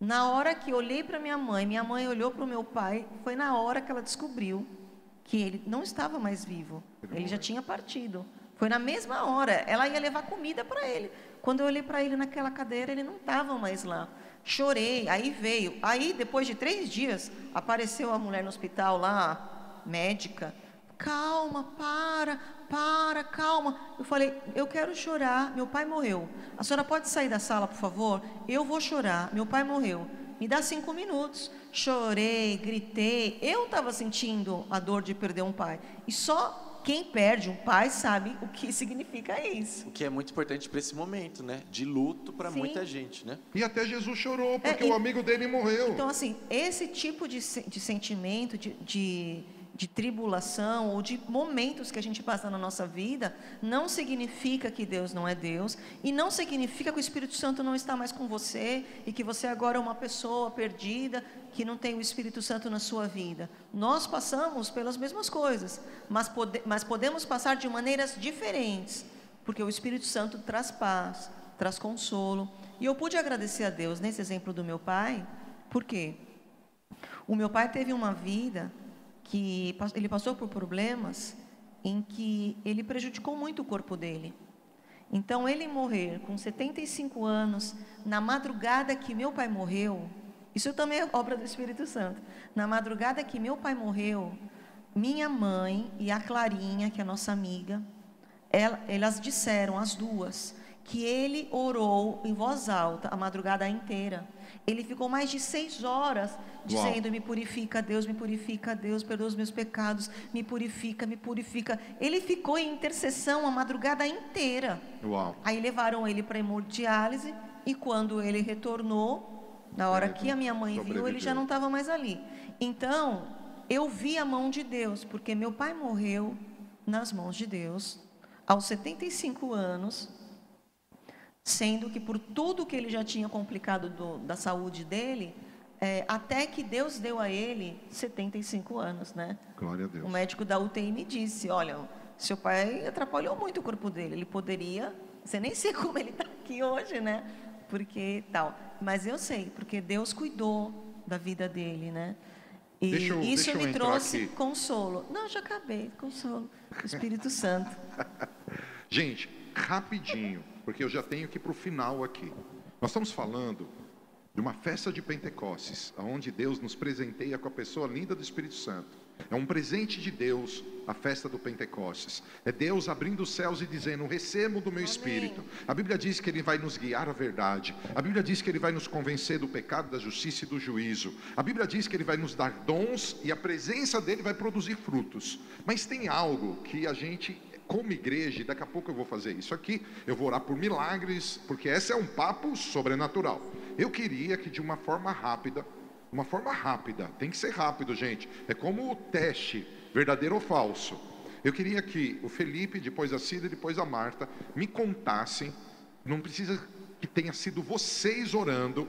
[0.00, 3.36] na hora que olhei para minha mãe, minha mãe olhou para o meu pai, foi
[3.36, 4.66] na hora que ela descobriu
[5.24, 6.82] que ele não estava mais vivo.
[7.12, 8.24] Ele já tinha partido.
[8.56, 9.52] Foi na mesma hora.
[9.52, 11.10] Ela ia levar comida para ele.
[11.40, 14.08] Quando eu olhei para ele naquela cadeira, ele não estava mais lá.
[14.42, 15.08] Chorei.
[15.08, 15.78] Aí veio.
[15.82, 20.54] Aí, depois de três dias, apareceu a mulher no hospital lá, médica.
[21.04, 22.38] Calma, para,
[22.68, 23.80] para, calma.
[23.98, 26.28] Eu falei, eu quero chorar, meu pai morreu.
[26.58, 28.22] A senhora pode sair da sala, por favor?
[28.46, 30.06] Eu vou chorar, meu pai morreu.
[30.38, 31.50] Me dá cinco minutos.
[31.72, 33.38] Chorei, gritei.
[33.40, 35.80] Eu estava sentindo a dor de perder um pai.
[36.06, 39.88] E só quem perde um pai sabe o que significa isso.
[39.88, 41.62] O que é muito importante para esse momento, né?
[41.70, 43.38] De luto para muita gente, né?
[43.54, 45.90] E até Jesus chorou porque É, e- o amigo dele morreu.
[45.92, 49.44] Então, assim, esse tipo de, de sentimento, de, de,
[49.80, 54.84] de tribulação ou de momentos que a gente passa na nossa vida, não significa que
[54.84, 58.28] Deus não é Deus e não significa que o Espírito Santo não está mais com
[58.28, 61.24] você e que você agora é uma pessoa perdida
[61.54, 63.48] que não tem o Espírito Santo na sua vida.
[63.72, 69.06] Nós passamos pelas mesmas coisas, mas, pode, mas podemos passar de maneiras diferentes,
[69.46, 72.52] porque o Espírito Santo traz paz, traz consolo.
[72.78, 75.26] E eu pude agradecer a Deus nesse exemplo do meu pai,
[75.70, 76.16] por quê?
[77.26, 78.70] O meu pai teve uma vida
[79.30, 81.36] que ele passou por problemas
[81.84, 84.34] em que ele prejudicou muito o corpo dele.
[85.12, 90.10] Então, ele morrer com 75 anos, na madrugada que meu pai morreu,
[90.52, 92.20] isso também é obra do Espírito Santo.
[92.56, 94.36] Na madrugada que meu pai morreu,
[94.94, 97.80] minha mãe e a Clarinha, que é nossa amiga,
[98.50, 104.28] ela- elas disseram, as duas, que ele orou em voz alta a madrugada inteira.
[104.70, 109.34] Ele ficou mais de seis horas dizendo: Me purifica, Deus, me purifica, Deus, perdoa os
[109.34, 111.78] meus pecados, me purifica, me purifica.
[112.00, 114.80] Ele ficou em intercessão a madrugada inteira.
[115.02, 115.34] Uau.
[115.44, 117.34] Aí levaram ele para hemodiálise
[117.66, 121.44] e quando ele retornou, na hora Ele que a minha mãe viu, ele já não
[121.44, 122.20] estava mais ali.
[122.60, 123.22] Então,
[123.68, 126.36] eu vi a mão de Deus, porque meu pai morreu
[126.86, 128.00] nas mãos de Deus
[128.46, 130.08] aos 75 anos,
[131.44, 135.34] sendo que por tudo que ele já tinha complicado do- da saúde dele,
[135.80, 139.38] é, até que Deus deu a ele 75 anos, né?
[139.56, 140.04] Glória a Deus.
[140.04, 141.78] O médico da UTI me disse: Olha,
[142.18, 144.14] seu pai atrapalhou muito o corpo dele.
[144.14, 144.94] Ele poderia.
[145.24, 147.24] Você nem sei como ele está aqui hoje, né?
[147.68, 148.56] Porque tal.
[148.80, 152.14] Mas eu sei, porque Deus cuidou da vida dele, né?
[152.80, 154.26] E Deixa eu- isso deixa me trouxe aqui.
[154.34, 155.04] consolo.
[155.10, 156.50] Não, já acabei, consolo.
[156.82, 157.70] O Espírito Santo.
[158.88, 162.32] Gente, rapidinho, porque eu já tenho que ir para o final aqui.
[162.80, 163.68] Nós estamos falando
[164.32, 168.54] de uma festa de Pentecostes, onde Deus nos presenteia com a pessoa linda do Espírito
[168.54, 168.96] Santo.
[169.28, 172.22] É um presente de Deus a festa do Pentecostes.
[172.44, 175.42] É Deus abrindo os céus e dizendo: recebo do meu Espírito.
[175.66, 177.74] A Bíblia diz que Ele vai nos guiar à verdade.
[177.92, 181.12] A Bíblia diz que Ele vai nos convencer do pecado, da justiça e do juízo.
[181.36, 184.76] A Bíblia diz que Ele vai nos dar dons e a presença dele vai produzir
[184.76, 185.40] frutos.
[185.66, 187.36] Mas tem algo que a gente
[187.70, 190.56] como igreja, e daqui a pouco eu vou fazer isso aqui, eu vou orar por
[190.56, 193.40] milagres, porque esse é um papo sobrenatural.
[193.78, 195.64] Eu queria que de uma forma rápida,
[196.10, 198.28] uma forma rápida, tem que ser rápido, gente.
[198.48, 199.64] É como o teste,
[199.94, 201.00] verdadeiro ou falso.
[201.44, 205.54] Eu queria que o Felipe, depois a Cida e depois a Marta, me contassem,
[206.04, 206.60] não precisa
[207.00, 208.88] que tenha sido vocês orando,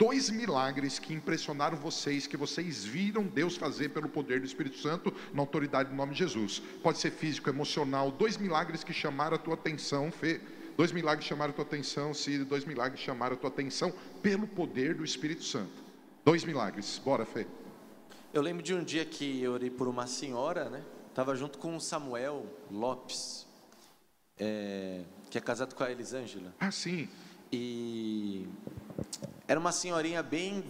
[0.00, 5.12] dois milagres que impressionaram vocês, que vocês viram Deus fazer pelo poder do Espírito Santo,
[5.34, 6.62] na autoridade do nome de Jesus.
[6.82, 10.40] Pode ser físico, emocional, dois milagres que chamaram a tua atenção, Fê.
[10.74, 13.92] Dois milagres chamaram a tua atenção, Cid, dois milagres chamaram a tua atenção
[14.22, 15.84] pelo poder do Espírito Santo.
[16.24, 16.98] Dois milagres.
[17.04, 17.46] Bora, Fê.
[18.32, 20.82] Eu lembro de um dia que eu orei por uma senhora, né?
[21.14, 23.46] Tava junto com o Samuel Lopes,
[24.38, 26.54] é, que é casado com a Elisângela.
[26.58, 27.06] Ah, sim.
[27.52, 28.46] E
[29.50, 30.62] era uma senhorinha bem,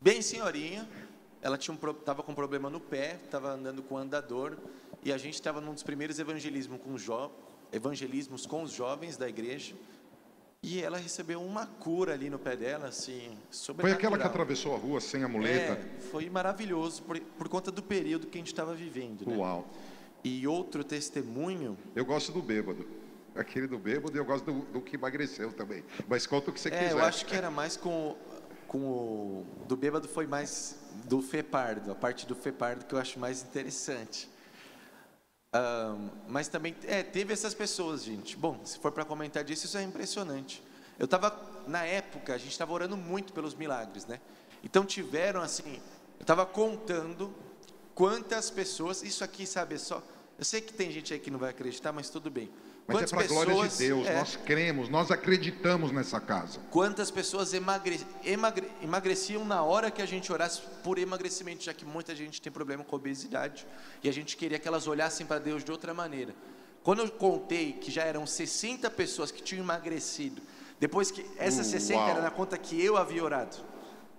[0.00, 0.88] bem senhorinha.
[1.40, 4.56] Ela tinha um, tava com problema no pé, estava andando com andador.
[5.04, 7.30] E a gente estava num dos primeiros evangelismos com, os jo
[7.72, 9.72] evangelismos com os jovens da igreja.
[10.64, 13.38] E ela recebeu uma cura ali no pé dela, assim,
[13.78, 15.74] Foi aquela que atravessou a rua sem a muleta?
[15.74, 19.24] É, foi maravilhoso por, por conta do período que a gente estava vivendo.
[19.28, 19.36] Né?
[19.36, 19.64] Uau.
[20.24, 22.84] E outro testemunho, Eu gosto do bêbado.
[23.34, 25.84] Aquele do bêbado e eu gosto do, do que emagreceu também.
[26.08, 26.92] Mas conta o que você é, quiser.
[26.92, 28.16] eu acho que era mais com, o-
[28.68, 30.76] com o do bêbado foi mais
[31.06, 34.28] do Fepardo, a parte do Fepardo que eu acho mais interessante.
[35.52, 38.36] Ahn, mas também é, teve essas pessoas, gente.
[38.36, 40.62] Bom, se for para comentar disso, isso é impressionante.
[40.98, 44.20] Eu estava na época, a gente estava orando muito pelos milagres, né?
[44.62, 45.74] Então tiveram assim,
[46.18, 47.32] eu estava contando
[47.94, 50.02] quantas pessoas, isso aqui, sabe, é só.
[50.38, 52.50] Eu sei que tem gente aí que não vai acreditar, mas tudo bem.
[52.86, 54.06] Mas é Quantas para a glória de Deus.
[54.06, 56.60] é, Nós cremos, nós acreditamos nessa casa.
[56.70, 61.84] Quantas pessoas emagre- emagre- emagreciam na hora que a gente orasse por emagrecimento, já que
[61.84, 63.66] muita gente tem problema com obesidade
[64.02, 66.34] e a gente queria que elas olhassem para Deus de outra maneira.
[66.82, 70.42] Quando eu contei que já eram 60 pessoas que tinham emagrecido,
[70.78, 72.10] depois que essas 60 Uau.
[72.10, 73.56] era na conta que eu havia orado,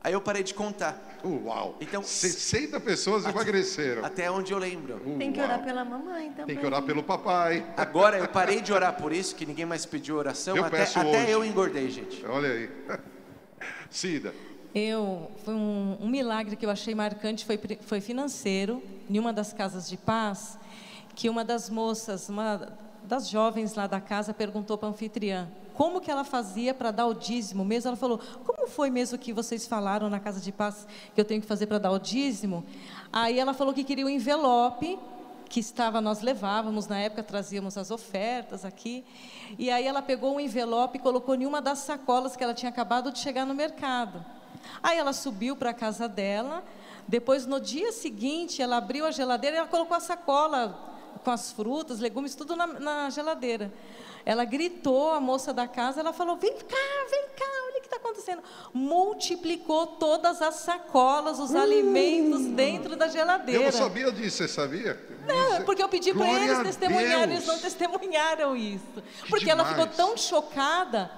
[0.06, 1.20] aí eu parei de contar.
[1.26, 1.78] Uau!
[1.82, 4.06] Então, 60 pessoas emagreceram.
[4.06, 4.99] Até onde eu lembro.
[5.18, 5.47] Tem que Uau.
[5.47, 6.45] orar pela mamãe também.
[6.45, 7.66] Tem que orar pelo papai.
[7.76, 10.99] Agora eu parei de orar por isso, que ninguém mais pediu oração, Eu até, peço
[10.99, 12.24] até eu engordei, gente.
[12.28, 12.70] Olha aí.
[13.89, 14.32] Cida,
[14.76, 19.53] Eu, foi um, um milagre que eu achei marcante, foi, foi financeiro, em uma das
[19.53, 20.60] casas de paz,
[21.16, 26.01] que uma das moças, uma das jovens lá da casa perguntou para a anfitriã como
[26.01, 27.89] que ela fazia para dar o dízimo mesmo.
[27.89, 31.41] Ela falou: Como foi mesmo que vocês falaram na casa de paz que eu tenho
[31.41, 32.65] que fazer para dar o dízimo?
[33.11, 34.97] Aí ela falou que queria um envelope
[35.49, 39.05] que estava, nós levávamos, na época trazíamos as ofertas aqui,
[39.59, 42.69] e aí ela pegou um envelope e colocou em uma das sacolas que ela tinha
[42.69, 44.26] acabado de chegar no mercado.
[44.82, 46.63] Aí ela subiu para a casa dela,
[47.07, 51.51] depois no dia seguinte ela abriu a geladeira e ela colocou a sacola com as
[51.51, 53.71] frutas, legumes, tudo na, na geladeira.
[54.26, 57.88] Ela gritou, a moça da casa, ela falou: Vem cá, vem cá, olha o que
[57.88, 58.41] está acontecendo.
[58.73, 63.61] Multiplicou todas as sacolas, os uh, alimentos dentro da geladeira.
[63.61, 64.99] Eu não sabia disso, você sabia?
[65.28, 69.03] Não, porque eu pedi para eles testemunharem, eles não testemunharam isso.
[69.23, 69.69] Que porque demais.
[69.69, 71.11] ela ficou tão chocada.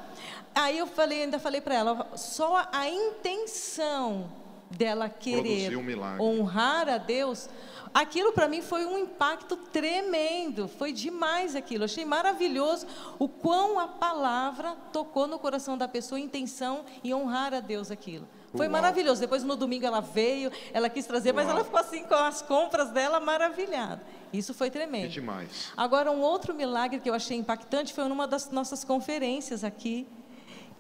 [0.53, 4.30] Aí eu falei, ainda falei para ela, só a intenção
[4.72, 7.47] dela querer um honrar a Deus
[7.94, 11.86] Aquilo para mim foi um impacto tremendo, foi demais aquilo.
[11.86, 12.86] Achei maravilhoso
[13.20, 18.28] o quão a palavra tocou no coração da pessoa, intenção e honrar a Deus aquilo.
[18.56, 18.72] Foi Uau.
[18.72, 19.20] maravilhoso.
[19.20, 21.36] Depois no domingo ela veio, ela quis trazer, Uau.
[21.36, 24.02] mas ela ficou assim com as compras dela maravilhada.
[24.32, 25.06] Isso foi tremendo.
[25.06, 25.72] É demais.
[25.76, 30.08] Agora um outro milagre que eu achei impactante foi numa das nossas conferências aqui,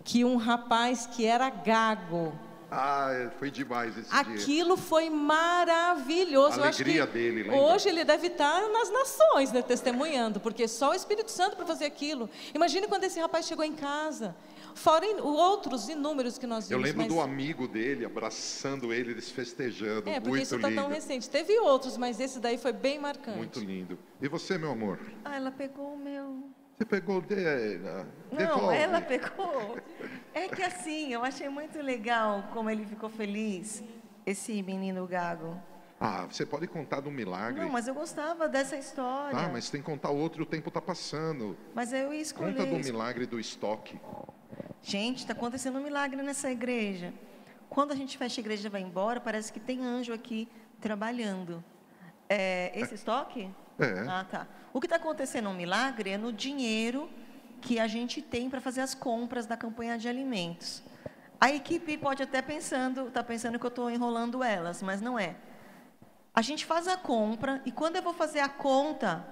[0.03, 2.33] que um rapaz que era gago,
[2.69, 4.85] ah, foi demais esse Aquilo dia.
[4.85, 6.59] foi maravilhoso.
[6.59, 7.43] A alegria dele.
[7.43, 7.57] Lembra?
[7.57, 11.85] Hoje ele deve estar nas nações, né, testemunhando, porque só o Espírito Santo para fazer
[11.85, 12.29] aquilo.
[12.53, 14.35] Imagine quando esse rapaz chegou em casa.
[14.75, 16.83] Fora outros inúmeros que nós vimos.
[16.83, 17.13] Eu lembro mas...
[17.13, 20.09] do amigo dele abraçando ele, eles festejando.
[20.09, 21.29] É, porque muito isso está tão recente.
[21.29, 23.37] Teve outros, mas esse daí foi bem marcante.
[23.37, 23.97] Muito lindo.
[24.21, 24.99] E você, meu amor?
[25.23, 26.56] Ah, ela pegou o meu.
[26.77, 27.35] Você pegou de...
[28.31, 29.79] Não, ela pegou.
[30.31, 33.83] É que assim, eu achei muito legal como ele ficou feliz,
[34.23, 35.59] esse menino gago.
[35.99, 37.61] Ah, você pode contar do milagre.
[37.61, 39.39] Não, mas eu gostava dessa história.
[39.39, 41.57] Ah, mas tem que contar outro, o tempo está passando.
[41.73, 42.53] Mas eu ia escolher.
[42.53, 43.99] Conta do milagre do estoque.
[44.83, 47.11] Gente, está acontecendo um milagre nessa igreja.
[47.67, 50.47] Quando a gente fecha a igreja e vai embora, parece que tem anjo aqui
[50.79, 51.63] trabalhando.
[52.29, 53.49] É, esse estoque?
[53.79, 54.05] É.
[54.07, 54.47] Ah, tá.
[54.73, 57.09] O que está acontecendo um milagre é no dinheiro
[57.61, 60.83] que a gente tem para fazer as compras da campanha de alimentos.
[61.39, 65.35] A equipe pode até pensando, está pensando que eu estou enrolando elas, mas não é.
[66.33, 69.25] A gente faz a compra e quando eu vou fazer a conta,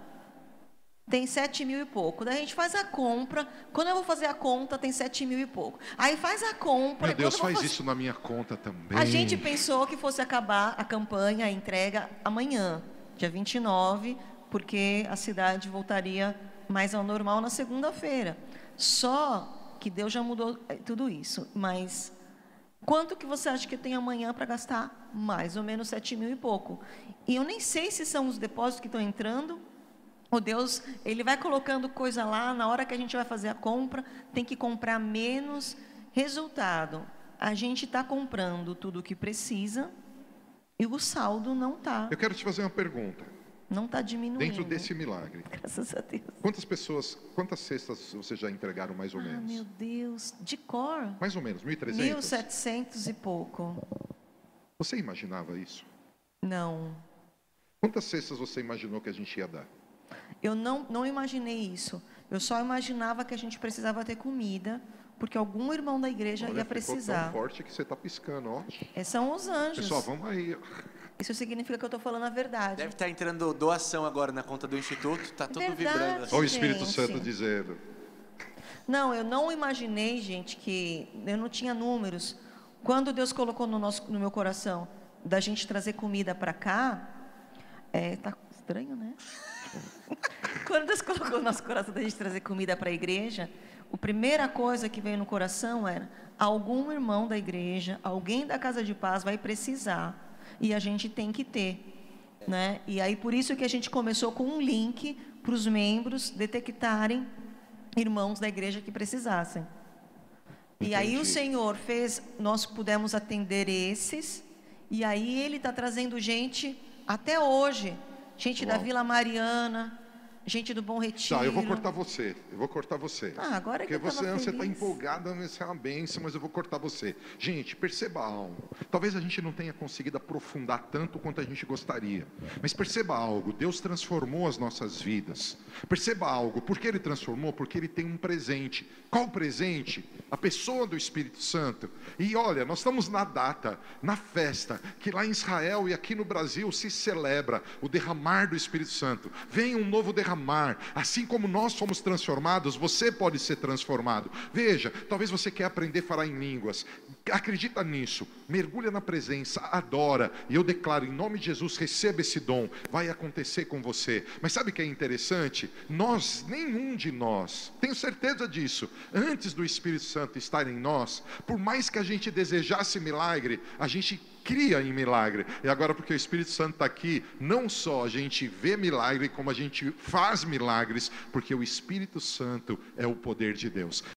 [1.09, 2.25] tem sete mil e pouco.
[2.25, 3.47] Daí a gente faz a compra.
[3.71, 5.79] Quando eu vou fazer a conta, tem sete mil e pouco.
[5.97, 7.07] Aí faz a compra.
[7.09, 7.67] Meu Deus, faz fazer...
[7.67, 8.97] isso na minha conta também.
[8.97, 12.81] A gente pensou que fosse acabar a campanha, a entrega amanhã,
[13.15, 14.17] dia 29,
[14.55, 16.33] porque a cidade voltaria
[16.69, 18.37] mais ao normal na segunda-feira.
[18.77, 21.51] Só que Deus já mudou é, tudo isso.
[21.53, 22.13] Mas
[22.85, 25.11] quanto que você acha que tem amanhã para gastar?
[25.13, 26.79] Mais ou menos sete mil e pouco.
[27.27, 29.59] E eu nem sei se são os depósitos que estão entrando.
[30.31, 33.53] O Deus, ele vai colocando coisa lá, na hora que a gente vai fazer a
[33.53, 35.75] compra, tem que comprar menos.
[36.13, 37.05] Resultado,
[37.37, 39.91] a gente está comprando tudo o que precisa
[40.79, 42.07] e o saldo não está.
[42.09, 43.34] Eu quero te fazer uma pergunta.
[43.69, 44.39] Não está diminuindo.
[44.39, 45.43] Dentro desse milagre.
[45.49, 46.23] Graças a Deus.
[46.41, 49.51] Quantas pessoas, quantas cestas vocês já entregaram mais ou ah, menos?
[49.51, 51.15] Meu Deus, de cor.
[51.19, 52.15] Mais ou menos, 1.300?
[52.15, 53.75] 1.700 e pouco.
[54.77, 55.85] Você imaginava isso?
[56.43, 56.95] Não.
[57.81, 59.67] Quantas cestas você imaginou que a gente ia dar?
[60.41, 62.01] Eu não, não imaginei isso.
[62.29, 64.81] Eu só imaginava que a gente precisava ter comida,
[65.19, 67.25] porque algum irmão da igreja Olha, ia precisar.
[67.25, 68.63] tão forte que você está piscando, ó.
[68.95, 69.79] É, são os anjos.
[69.79, 70.57] Pessoal, vamos aí.
[71.17, 72.75] Isso significa que eu estou falando a verdade.
[72.75, 76.23] Deve estar tá entrando doação agora na conta do Instituto, está tudo verdade, vibrando.
[76.25, 76.35] Assim.
[76.35, 77.77] Olha o Espírito Santo dizendo.
[78.87, 82.37] Não, eu não imaginei, gente, que eu não tinha números.
[82.83, 84.87] Quando Deus colocou no, nosso, no meu coração
[85.23, 87.09] da gente trazer comida para cá,
[87.91, 89.13] é, tá estranho, né?
[90.67, 93.49] Quando Deus colocou no nosso coração da gente trazer comida para a igreja,
[93.91, 98.83] a primeira coisa que veio no coração era: algum irmão da igreja, alguém da casa
[98.83, 100.24] de paz vai precisar
[100.59, 101.93] e a gente tem que ter.
[102.47, 102.79] Né?
[102.85, 107.25] E aí por isso que a gente começou com um link para os membros detectarem
[107.95, 109.65] irmãos da igreja que precisassem.
[110.75, 110.91] Entendi.
[110.91, 114.43] E aí o Senhor fez, nós pudemos atender esses,
[114.91, 116.77] e aí Ele está trazendo gente
[117.07, 117.97] até hoje,
[118.37, 118.77] gente Uau.
[118.77, 119.99] da Vila Mariana,
[120.45, 121.39] gente do Bom Retiro.
[121.39, 122.35] Tá, eu vou cortar você.
[122.51, 123.33] Eu vou cortar você.
[123.37, 126.35] Ah, agora é que Porque eu você, você está empolgada, isso é uma benção, mas
[126.35, 127.15] eu vou cortar você.
[127.39, 128.69] Gente, perceba algo.
[128.91, 132.27] Talvez a gente não tenha conseguido aprofundar tanto quanto a gente gostaria.
[132.61, 133.51] Mas perceba algo.
[133.51, 135.57] Deus transformou as nossas vidas.
[135.89, 136.61] Perceba algo.
[136.61, 137.51] Por que Ele transformou?
[137.51, 138.87] Porque Ele tem um presente.
[139.09, 140.07] Qual o presente?
[140.29, 141.89] A pessoa do Espírito Santo.
[142.19, 146.25] E olha, nós estamos na data, na festa, que lá em Israel e aqui no
[146.25, 149.31] Brasil se celebra o derramar do Espírito Santo.
[149.49, 150.34] Vem um novo derramar.
[150.93, 154.29] Assim como nós fomos transformados, você pode ser transformado.
[154.53, 156.85] Veja, talvez você quer aprender a falar em línguas.
[157.31, 158.27] Acredita nisso.
[158.47, 160.31] Mergulha na presença, adora.
[160.47, 162.69] E eu declaro em nome de Jesus, receba esse dom.
[162.91, 164.23] Vai acontecer com você.
[164.41, 165.69] Mas sabe o que é interessante?
[165.89, 171.57] Nós, nenhum de nós, tenho certeza disso, antes do Espírito Santo estar em nós, por
[171.57, 175.43] mais que a gente desejasse milagre, a gente cria em milagre.
[175.63, 179.49] E agora, porque o Espírito Santo está aqui, não só a gente vê milagre, como
[179.49, 184.03] a gente faz milagres, porque o Espírito Santo é o poder de Deus.